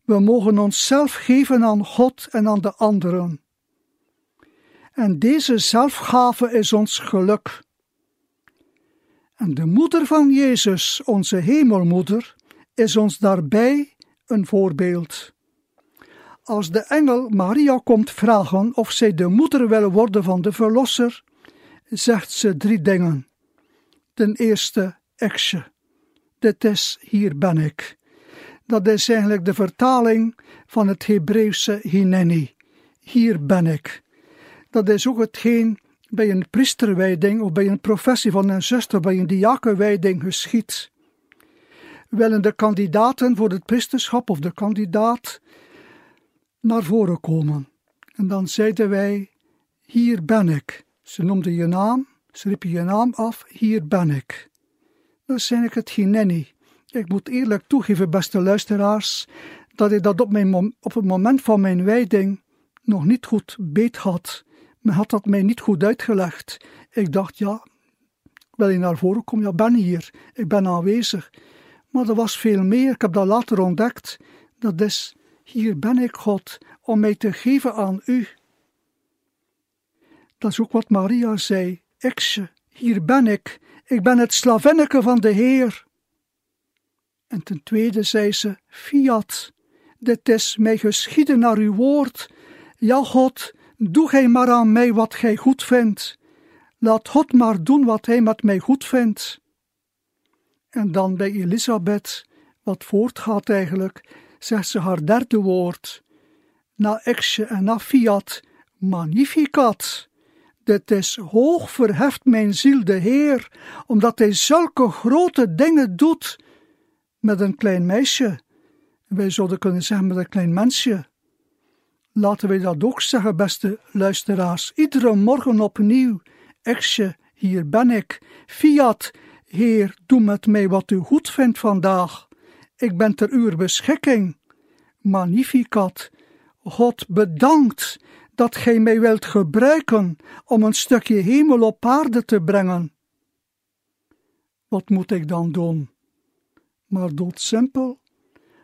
We 0.09 0.19
mogen 0.19 0.57
onszelf 0.57 1.13
geven 1.13 1.63
aan 1.63 1.85
God 1.85 2.27
en 2.31 2.47
aan 2.47 2.61
de 2.61 2.73
anderen. 2.75 3.41
En 4.93 5.19
deze 5.19 5.57
zelfgave 5.57 6.51
is 6.51 6.73
ons 6.73 6.99
geluk. 6.99 7.63
En 9.35 9.53
de 9.53 9.65
moeder 9.65 10.05
van 10.05 10.33
Jezus, 10.33 11.03
onze 11.03 11.35
hemelmoeder, 11.35 12.35
is 12.73 12.97
ons 12.97 13.17
daarbij 13.17 13.95
een 14.25 14.45
voorbeeld. 14.45 15.33
Als 16.43 16.71
de 16.71 16.83
engel 16.83 17.29
Maria 17.29 17.79
komt 17.83 18.11
vragen 18.11 18.75
of 18.75 18.91
zij 18.91 19.13
de 19.13 19.27
moeder 19.27 19.67
wil 19.67 19.91
worden 19.91 20.23
van 20.23 20.41
de 20.41 20.51
Verlosser, 20.51 21.23
zegt 21.85 22.31
ze 22.31 22.57
drie 22.57 22.81
dingen. 22.81 23.27
Ten 24.13 24.35
eerste, 24.35 24.97
Exje, 25.15 25.71
dit 26.39 26.63
is 26.63 26.97
hier 27.01 27.37
ben 27.37 27.57
ik. 27.57 27.98
Dat 28.69 28.87
is 28.87 29.09
eigenlijk 29.09 29.45
de 29.45 29.53
vertaling 29.53 30.35
van 30.65 30.87
het 30.87 31.05
Hebreeuwse 31.05 31.79
hineni. 31.81 32.55
Hier 32.99 33.45
ben 33.45 33.67
ik. 33.67 34.03
Dat 34.69 34.89
is 34.89 35.07
ook 35.07 35.19
hetgeen 35.19 35.79
bij 36.09 36.29
een 36.29 36.45
priesterwijding 36.49 37.41
of 37.41 37.51
bij 37.51 37.67
een 37.67 37.79
professie 37.79 38.31
van 38.31 38.49
een 38.49 38.63
zuster, 38.63 38.99
bij 38.99 39.19
een 39.19 39.27
diakenwijding 39.27 40.21
geschiet. 40.23 40.91
Willen 42.09 42.41
de 42.41 42.51
kandidaten 42.51 43.35
voor 43.35 43.49
het 43.49 43.65
priesterschap 43.65 44.29
of 44.29 44.39
de 44.39 44.53
kandidaat 44.53 45.41
naar 46.59 46.83
voren 46.83 47.19
komen. 47.19 47.67
En 48.15 48.27
dan 48.27 48.47
zeiden 48.47 48.89
wij: 48.89 49.29
Hier 49.85 50.25
ben 50.25 50.49
ik. 50.49 50.85
Ze 51.01 51.23
noemde 51.23 51.55
je 51.55 51.65
naam, 51.65 52.07
ze 52.31 52.49
riep 52.49 52.63
je 52.63 52.81
naam 52.81 53.13
af: 53.13 53.45
Hier 53.47 53.87
ben 53.87 54.09
ik. 54.09 54.49
Dat 55.25 55.37
is 55.37 55.51
eigenlijk 55.51 55.87
het 55.87 55.89
Ginenni. 55.89 56.57
Ik 56.91 57.09
moet 57.09 57.29
eerlijk 57.29 57.63
toegeven, 57.67 58.09
beste 58.09 58.41
luisteraars, 58.41 59.27
dat 59.75 59.91
ik 59.91 60.03
dat 60.03 60.21
op, 60.21 60.31
mijn 60.31 60.75
op 60.79 60.93
het 60.93 61.05
moment 61.05 61.41
van 61.41 61.61
mijn 61.61 61.83
wijding 61.83 62.41
nog 62.83 63.05
niet 63.05 63.25
goed 63.25 63.57
beet 63.59 63.97
had. 63.97 64.43
Men 64.79 64.93
had 64.93 65.09
dat 65.09 65.25
mij 65.25 65.41
niet 65.41 65.59
goed 65.59 65.83
uitgelegd. 65.83 66.65
Ik 66.89 67.11
dacht, 67.11 67.37
ja, 67.37 67.65
wil 68.55 68.69
je 68.69 68.77
naar 68.77 68.97
voren 68.97 69.23
komen? 69.23 69.45
Ja, 69.45 69.53
ben 69.53 69.75
hier. 69.75 70.13
Ik 70.33 70.47
ben 70.47 70.67
aanwezig. 70.67 71.29
Maar 71.89 72.09
er 72.09 72.15
was 72.15 72.37
veel 72.37 72.63
meer. 72.63 72.91
Ik 72.91 73.01
heb 73.01 73.13
dat 73.13 73.27
later 73.27 73.59
ontdekt. 73.59 74.17
Dat 74.59 74.81
is 74.81 75.15
hier 75.43 75.79
ben 75.79 75.97
ik, 75.97 76.15
God, 76.15 76.57
om 76.81 76.99
mij 76.99 77.15
te 77.15 77.33
geven 77.33 77.73
aan 77.73 78.01
u. 78.05 78.27
Dat 80.37 80.51
is 80.51 80.59
ook 80.59 80.71
wat 80.71 80.89
Maria 80.89 81.37
zei. 81.37 81.81
Ikse, 81.99 82.49
hier 82.69 83.05
ben 83.05 83.27
ik. 83.27 83.59
Ik 83.85 84.03
ben 84.03 84.17
het 84.17 84.33
slavinneke 84.33 85.01
van 85.01 85.19
de 85.19 85.29
Heer. 85.29 85.87
En 87.29 87.43
ten 87.43 87.63
tweede 87.63 88.03
zei 88.03 88.31
ze: 88.31 88.57
Fiat, 88.67 89.51
dit 89.99 90.29
is 90.29 90.57
mij 90.57 90.77
geschieden 90.77 91.39
naar 91.39 91.57
uw 91.57 91.73
woord. 91.73 92.29
Ja, 92.77 93.03
God, 93.03 93.53
doe 93.77 94.09
gij 94.09 94.27
maar 94.27 94.49
aan 94.49 94.71
mij 94.71 94.93
wat 94.93 95.15
gij 95.15 95.35
goed 95.35 95.63
vindt. 95.63 96.17
Laat 96.77 97.07
God 97.07 97.33
maar 97.33 97.63
doen 97.63 97.85
wat 97.85 98.05
hij 98.05 98.21
met 98.21 98.43
mij 98.43 98.59
goed 98.59 98.85
vindt. 98.85 99.39
En 100.69 100.91
dan 100.91 101.15
bij 101.15 101.31
Elisabeth, 101.31 102.25
wat 102.63 102.83
voortgaat 102.83 103.49
eigenlijk, 103.49 104.09
zegt 104.39 104.67
ze 104.67 104.79
haar 104.79 105.05
derde 105.05 105.37
woord. 105.37 106.03
Na 106.75 107.01
exje 107.03 107.43
en 107.43 107.63
na 107.63 107.79
fiat, 107.79 108.41
magnificat. 108.77 110.09
dit 110.63 110.91
is 110.91 111.15
hoog 111.15 111.71
verheft 111.71 112.25
mijn 112.25 112.53
ziel 112.53 112.83
de 112.83 112.93
Heer, 112.93 113.51
omdat 113.85 114.19
hij 114.19 114.33
zulke 114.33 114.89
grote 114.89 115.55
dingen 115.55 115.95
doet 115.95 116.37
met 117.19 117.39
een 117.39 117.55
klein 117.55 117.85
meisje. 117.85 118.39
Wij 119.07 119.29
zouden 119.29 119.57
kunnen 119.57 119.83
zeggen 119.83 120.07
met 120.07 120.17
een 120.17 120.29
klein 120.29 120.53
mensje. 120.53 121.07
Laten 122.11 122.49
wij 122.49 122.59
dat 122.59 122.83
ook 122.83 123.01
zeggen, 123.01 123.35
beste 123.35 123.79
luisteraars. 123.91 124.71
Iedere 124.75 125.15
morgen 125.15 125.59
opnieuw. 125.59 126.21
Exje, 126.61 127.15
hier 127.33 127.69
ben 127.69 127.89
ik. 127.89 128.21
Fiat, 128.45 129.11
Heer, 129.45 129.97
doe 130.05 130.19
met 130.19 130.47
mij 130.47 130.69
wat 130.69 130.91
u 130.91 130.97
goed 130.97 131.29
vindt 131.29 131.59
vandaag. 131.59 132.27
Ik 132.75 132.97
ben 132.97 133.15
ter 133.15 133.29
uw 133.31 133.55
beschikking. 133.55 134.37
Magnificat. 134.97 136.11
God 136.59 137.07
bedankt 137.07 137.99
dat 138.35 138.55
gij 138.55 138.79
mij 138.79 138.99
wilt 138.99 139.25
gebruiken 139.25 140.17
om 140.45 140.63
een 140.63 140.73
stukje 140.73 141.15
hemel 141.15 141.61
op 141.61 141.85
aarde 141.85 142.25
te 142.25 142.41
brengen. 142.41 142.93
Wat 144.67 144.89
moet 144.89 145.11
ik 145.11 145.27
dan 145.27 145.51
doen? 145.51 145.89
Maar 146.89 147.15
doodsimpel, 147.15 147.99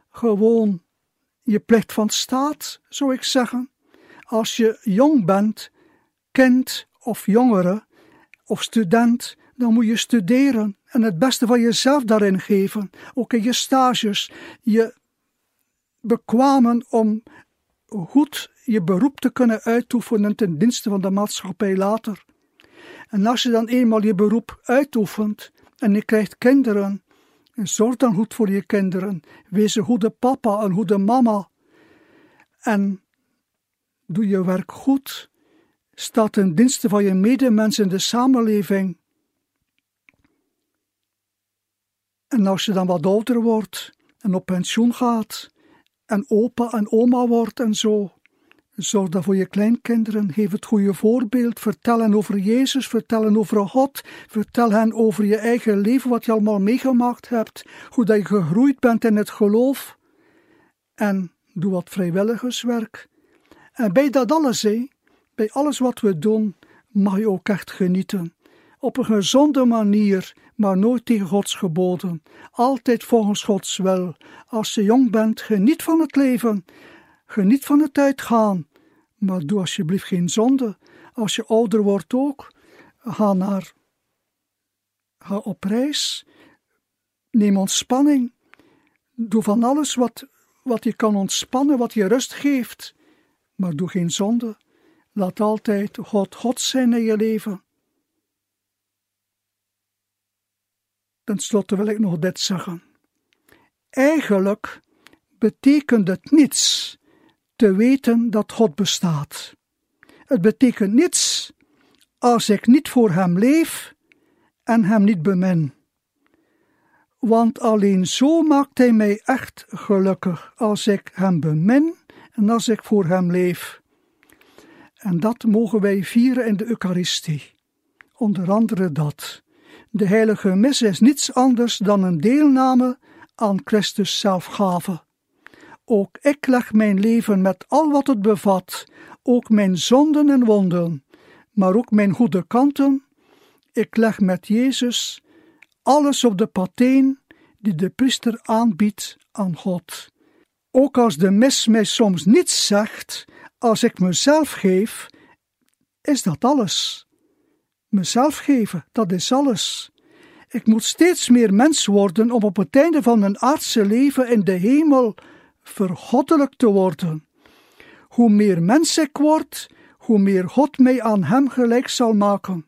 gewoon 0.09 0.81
je 1.43 1.59
plicht 1.59 1.93
van 1.93 2.09
staat, 2.09 2.81
zou 2.89 3.13
ik 3.13 3.23
zeggen. 3.23 3.69
Als 4.19 4.57
je 4.57 4.79
jong 4.81 5.25
bent, 5.25 5.71
kind 6.31 6.87
of 6.99 7.25
jongere 7.25 7.85
of 8.45 8.63
student, 8.63 9.37
dan 9.55 9.73
moet 9.73 9.85
je 9.85 9.97
studeren 9.97 10.77
en 10.85 11.01
het 11.01 11.19
beste 11.19 11.47
van 11.47 11.61
jezelf 11.61 12.03
daarin 12.03 12.39
geven. 12.39 12.89
Ook 13.13 13.33
in 13.33 13.43
je 13.43 13.53
stages, 13.53 14.31
je 14.61 14.95
bekwamen 15.99 16.85
om 16.89 17.23
goed 17.87 18.51
je 18.63 18.83
beroep 18.83 19.19
te 19.19 19.31
kunnen 19.31 19.61
uitoefenen 19.61 20.35
ten 20.35 20.57
dienste 20.57 20.89
van 20.89 21.01
de 21.01 21.09
maatschappij 21.09 21.75
later. 21.75 22.25
En 23.07 23.25
als 23.25 23.43
je 23.43 23.49
dan 23.49 23.67
eenmaal 23.67 24.03
je 24.03 24.15
beroep 24.15 24.59
uitoefent 24.63 25.51
en 25.77 25.93
je 25.93 26.05
krijgt 26.05 26.37
kinderen, 26.37 26.85
en 26.85 27.03
zorg 27.63 27.95
dan 27.95 28.13
goed 28.13 28.33
voor 28.33 28.49
je 28.49 28.65
kinderen. 28.65 29.21
Wees 29.49 29.75
een 29.75 29.83
goede 29.83 30.09
papa, 30.09 30.61
een 30.61 30.73
goede 30.73 30.97
mama. 30.97 31.49
En 32.59 33.01
doe 34.05 34.27
je 34.27 34.45
werk 34.45 34.71
goed. 34.71 35.29
Sta 35.93 36.27
ten 36.27 36.55
dienste 36.55 36.89
van 36.89 37.03
je 37.03 37.13
medemens 37.13 37.79
in 37.79 37.89
de 37.89 37.99
samenleving. 37.99 38.97
En 42.27 42.47
als 42.47 42.65
je 42.65 42.71
dan 42.71 42.87
wat 42.87 43.05
ouder 43.05 43.41
wordt 43.41 43.97
en 44.17 44.33
op 44.33 44.45
pensioen 44.45 44.93
gaat 44.93 45.49
en 46.05 46.25
opa 46.27 46.69
en 46.69 46.91
oma 46.91 47.27
wordt 47.27 47.59
en 47.59 47.73
zo, 47.73 48.13
Zorg 48.75 49.09
dan 49.09 49.23
voor 49.23 49.35
je 49.35 49.45
kleinkinderen, 49.45 50.33
geef 50.33 50.51
het 50.51 50.65
goede 50.65 50.93
voorbeeld, 50.93 51.59
vertel 51.59 51.99
hen 51.99 52.13
over 52.15 52.37
Jezus, 52.37 52.87
vertel 52.87 53.23
hen 53.23 53.37
over 53.37 53.67
God, 53.67 54.01
vertel 54.27 54.71
hen 54.71 54.93
over 54.93 55.25
je 55.25 55.37
eigen 55.37 55.77
leven, 55.77 56.09
wat 56.09 56.25
je 56.25 56.31
allemaal 56.31 56.59
meegemaakt 56.59 57.29
hebt, 57.29 57.65
hoe 57.89 58.05
dat 58.05 58.17
je 58.17 58.25
gegroeid 58.25 58.79
bent 58.79 59.05
in 59.05 59.15
het 59.15 59.29
geloof. 59.29 59.97
En 60.95 61.31
doe 61.53 61.71
wat 61.71 61.89
vrijwilligerswerk. 61.89 63.07
En 63.73 63.93
bij 63.93 64.09
dat 64.09 64.31
alles, 64.31 64.61
hé, 64.61 64.87
bij 65.35 65.49
alles 65.51 65.79
wat 65.79 65.99
we 65.99 66.19
doen, 66.19 66.55
mag 66.87 67.17
je 67.17 67.29
ook 67.29 67.49
echt 67.49 67.71
genieten. 67.71 68.33
Op 68.79 68.97
een 68.97 69.05
gezonde 69.05 69.65
manier, 69.65 70.33
maar 70.55 70.77
nooit 70.77 71.05
tegen 71.05 71.27
Gods 71.27 71.55
geboden. 71.55 72.23
Altijd 72.51 73.03
volgens 73.03 73.43
Gods 73.43 73.77
wil. 73.77 74.15
Als 74.47 74.73
je 74.73 74.83
jong 74.83 75.11
bent, 75.11 75.41
geniet 75.41 75.83
van 75.83 75.99
het 75.99 76.15
leven. 76.15 76.65
Geniet 77.25 77.65
van 77.65 77.79
het 77.79 77.97
uitgaan, 77.97 78.67
maar 79.15 79.39
doe 79.39 79.59
alsjeblieft 79.59 80.05
geen 80.05 80.29
zonde. 80.29 80.77
Als 81.13 81.35
je 81.35 81.45
ouder 81.45 81.81
wordt 81.81 82.13
ook, 82.13 82.51
ga 82.97 83.33
naar, 83.33 83.73
ga 85.17 85.37
op 85.37 85.63
reis, 85.63 86.25
neem 87.29 87.57
ontspanning, 87.57 88.33
doe 89.11 89.43
van 89.43 89.63
alles 89.63 89.95
wat, 89.95 90.27
wat 90.63 90.83
je 90.83 90.95
kan 90.95 91.15
ontspannen, 91.15 91.77
wat 91.77 91.93
je 91.93 92.07
rust 92.07 92.33
geeft, 92.33 92.95
maar 93.55 93.73
doe 93.75 93.89
geen 93.89 94.11
zonde. 94.11 94.57
Laat 95.11 95.39
altijd 95.39 95.97
God 95.97 96.35
God 96.35 96.61
zijn 96.61 96.93
in 96.93 97.03
je 97.03 97.17
leven. 97.17 97.63
Ten 101.23 101.39
slotte 101.39 101.75
wil 101.75 101.87
ik 101.87 101.99
nog 101.99 102.19
dit 102.19 102.39
zeggen. 102.39 102.83
Eigenlijk 103.89 104.81
betekent 105.37 106.07
het 106.07 106.31
niets 106.31 106.97
te 107.55 107.75
weten 107.75 108.29
dat 108.29 108.51
God 108.51 108.75
bestaat. 108.75 109.55
Het 110.25 110.41
betekent 110.41 110.93
niets 110.93 111.51
als 112.17 112.49
ik 112.49 112.67
niet 112.67 112.89
voor 112.89 113.11
Hem 113.11 113.39
leef 113.39 113.93
en 114.63 114.83
Hem 114.83 115.03
niet 115.03 115.21
bemin. 115.21 115.73
Want 117.19 117.59
alleen 117.59 118.05
zo 118.05 118.41
maakt 118.41 118.77
Hij 118.77 118.93
mij 118.93 119.21
echt 119.23 119.65
gelukkig 119.67 120.53
als 120.55 120.87
ik 120.87 121.11
Hem 121.13 121.39
bemin 121.39 121.95
en 122.31 122.49
als 122.49 122.67
ik 122.67 122.83
voor 122.83 123.05
Hem 123.05 123.31
leef. 123.31 123.81
En 124.95 125.19
dat 125.19 125.43
mogen 125.43 125.79
wij 125.79 126.03
vieren 126.03 126.47
in 126.47 126.57
de 126.57 126.65
Eucharistie. 126.65 127.53
Onder 128.13 128.51
andere 128.51 128.91
dat. 128.91 129.43
De 129.89 130.07
heilige 130.07 130.55
mis 130.55 130.81
is 130.81 130.99
niets 130.99 131.33
anders 131.33 131.77
dan 131.77 132.03
een 132.03 132.19
deelname 132.19 132.97
aan 133.35 133.61
Christus 133.63 134.19
zelfgave. 134.19 135.04
Ook 135.85 136.17
ik 136.21 136.47
leg 136.47 136.73
mijn 136.73 136.99
leven 136.99 137.41
met 137.41 137.65
al 137.67 137.91
wat 137.91 138.07
het 138.07 138.21
bevat, 138.21 138.85
ook 139.23 139.49
mijn 139.49 139.77
zonden 139.77 140.29
en 140.29 140.45
wonden, 140.45 141.03
maar 141.51 141.75
ook 141.75 141.91
mijn 141.91 142.13
goede 142.13 142.47
kanten. 142.47 143.03
Ik 143.71 143.95
leg 143.95 144.19
met 144.19 144.47
Jezus 144.47 145.23
alles 145.85 146.23
op 146.23 146.37
de 146.37 146.45
pateen 146.45 147.19
die 147.59 147.75
de 147.75 147.89
priester 147.89 148.39
aanbiedt 148.41 149.17
aan 149.31 149.55
God. 149.55 150.11
Ook 150.71 150.97
als 150.97 151.17
de 151.17 151.31
mis 151.31 151.67
mij 151.67 151.83
soms 151.83 152.25
niets 152.25 152.67
zegt, 152.67 153.25
als 153.57 153.83
ik 153.83 153.99
mezelf 153.99 154.51
geef, 154.51 155.07
is 156.01 156.23
dat 156.23 156.43
alles. 156.43 157.07
Mezelf 157.87 158.37
geven, 158.37 158.85
dat 158.91 159.11
is 159.11 159.31
alles. 159.31 159.91
Ik 160.49 160.65
moet 160.65 160.83
steeds 160.83 161.29
meer 161.29 161.53
mens 161.53 161.85
worden 161.85 162.31
om 162.31 162.43
op 162.43 162.55
het 162.55 162.75
einde 162.75 163.01
van 163.01 163.19
mijn 163.19 163.39
aardse 163.39 163.85
leven 163.85 164.29
in 164.29 164.43
de 164.43 164.51
hemel 164.51 165.15
vergoddelijk 165.69 166.53
te 166.55 166.67
worden. 166.67 167.25
Hoe 168.01 168.29
meer 168.29 168.63
mens 168.63 168.97
ik 168.97 169.17
word, 169.17 169.69
hoe 169.97 170.19
meer 170.19 170.49
God 170.49 170.77
mij 170.77 171.01
aan 171.01 171.23
hem 171.23 171.49
gelijk 171.49 171.87
zal 171.87 172.13
maken. 172.13 172.65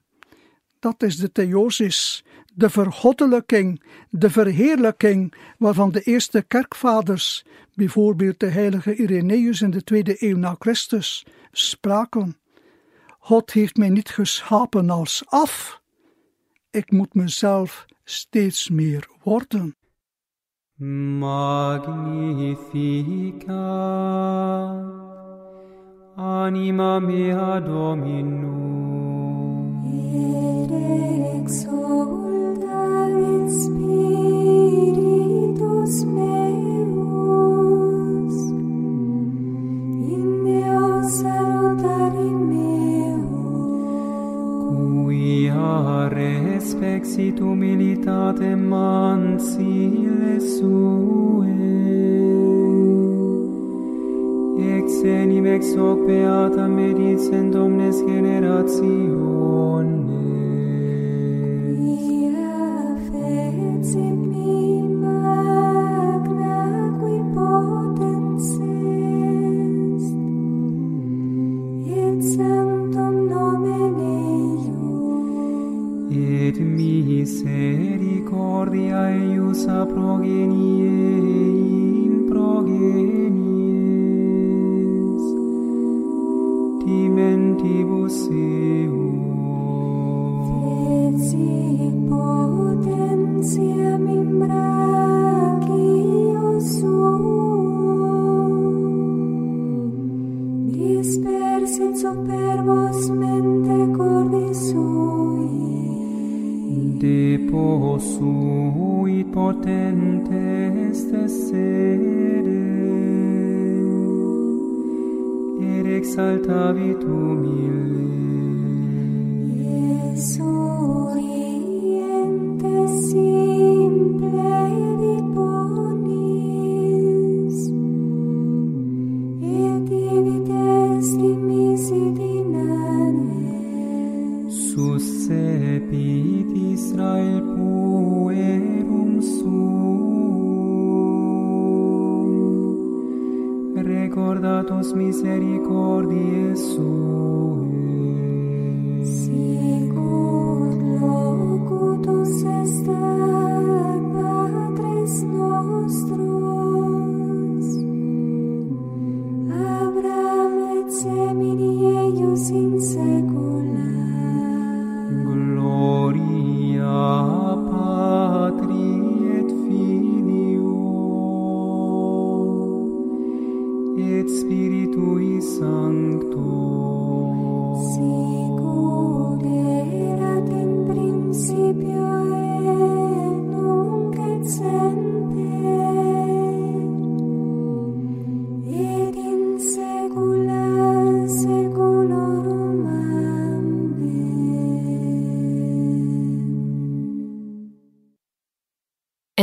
Dat 0.80 1.04
is 1.04 1.18
de 1.18 1.32
theosis, 1.32 2.26
de 2.54 2.70
vergoddelijking, 2.70 3.84
de 4.10 4.30
verheerlijking 4.30 5.34
waarvan 5.58 5.92
de 5.92 6.02
eerste 6.02 6.42
kerkvaders, 6.42 7.46
bijvoorbeeld 7.74 8.40
de 8.40 8.48
heilige 8.48 8.96
Irenaeus 8.96 9.62
in 9.62 9.72
de 9.72 9.84
tweede 9.84 10.16
eeuw 10.20 10.38
na 10.38 10.56
Christus, 10.60 11.26
spraken. 11.52 12.38
God 13.20 13.52
heeft 13.52 13.78
mij 13.78 13.90
niet 13.90 14.10
geschapen 14.10 14.90
als 14.90 15.24
af. 15.26 15.82
Ik 16.72 16.92
moet 16.92 17.14
mezelf 17.14 17.86
steeds 18.04 18.70
meer 18.70 19.08
worden. 19.24 19.77
Magnificat 20.80 21.88
anima 26.16 27.00
mea 27.02 27.60
Dominum. 27.60 28.54
Et 29.84 30.70
exulta 31.42 33.10
in 33.10 33.50
spiritus 33.50 34.76
meus 36.06 36.47
mare 45.78 46.60
spexit 46.60 47.40
humilitate 47.40 48.56
mansile 48.56 50.40
sue. 50.40 51.46
Ex 54.76 55.04
enim 55.04 55.46
ex 55.56 55.76
hoc 55.76 56.00
beata 56.08 56.66
medis 56.78 57.26
in 57.40 57.52
domnes 57.52 57.98
generationes. 58.10 60.27
Suscepit 134.98 136.48
Israel 136.74 137.42
puerum 137.56 139.22
suum, 139.22 139.78
recordatos 143.76 144.94
misericordiae 144.94 146.56
suae. 146.56 147.18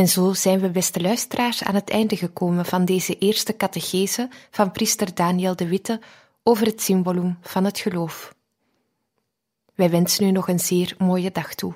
En 0.05 0.11
zo 0.11 0.33
zijn 0.33 0.61
we, 0.61 0.71
beste 0.71 1.01
luisteraars, 1.01 1.63
aan 1.63 1.75
het 1.75 1.91
einde 1.91 2.17
gekomen 2.17 2.65
van 2.65 2.85
deze 2.85 3.19
eerste 3.19 3.57
catechese 3.57 4.29
van 4.51 4.71
priester 4.71 5.15
Daniel 5.15 5.57
de 5.57 5.69
Witte 5.69 6.01
over 6.43 6.67
het 6.67 6.83
symbolum 6.83 7.39
van 7.41 7.65
het 7.65 7.79
geloof. 7.79 8.35
Wij 9.75 9.91
wensen 9.91 10.27
u 10.27 10.31
nog 10.31 10.49
een 10.49 10.61
zeer 10.61 10.95
mooie 10.99 11.31
dag 11.33 11.55
toe. 11.55 11.75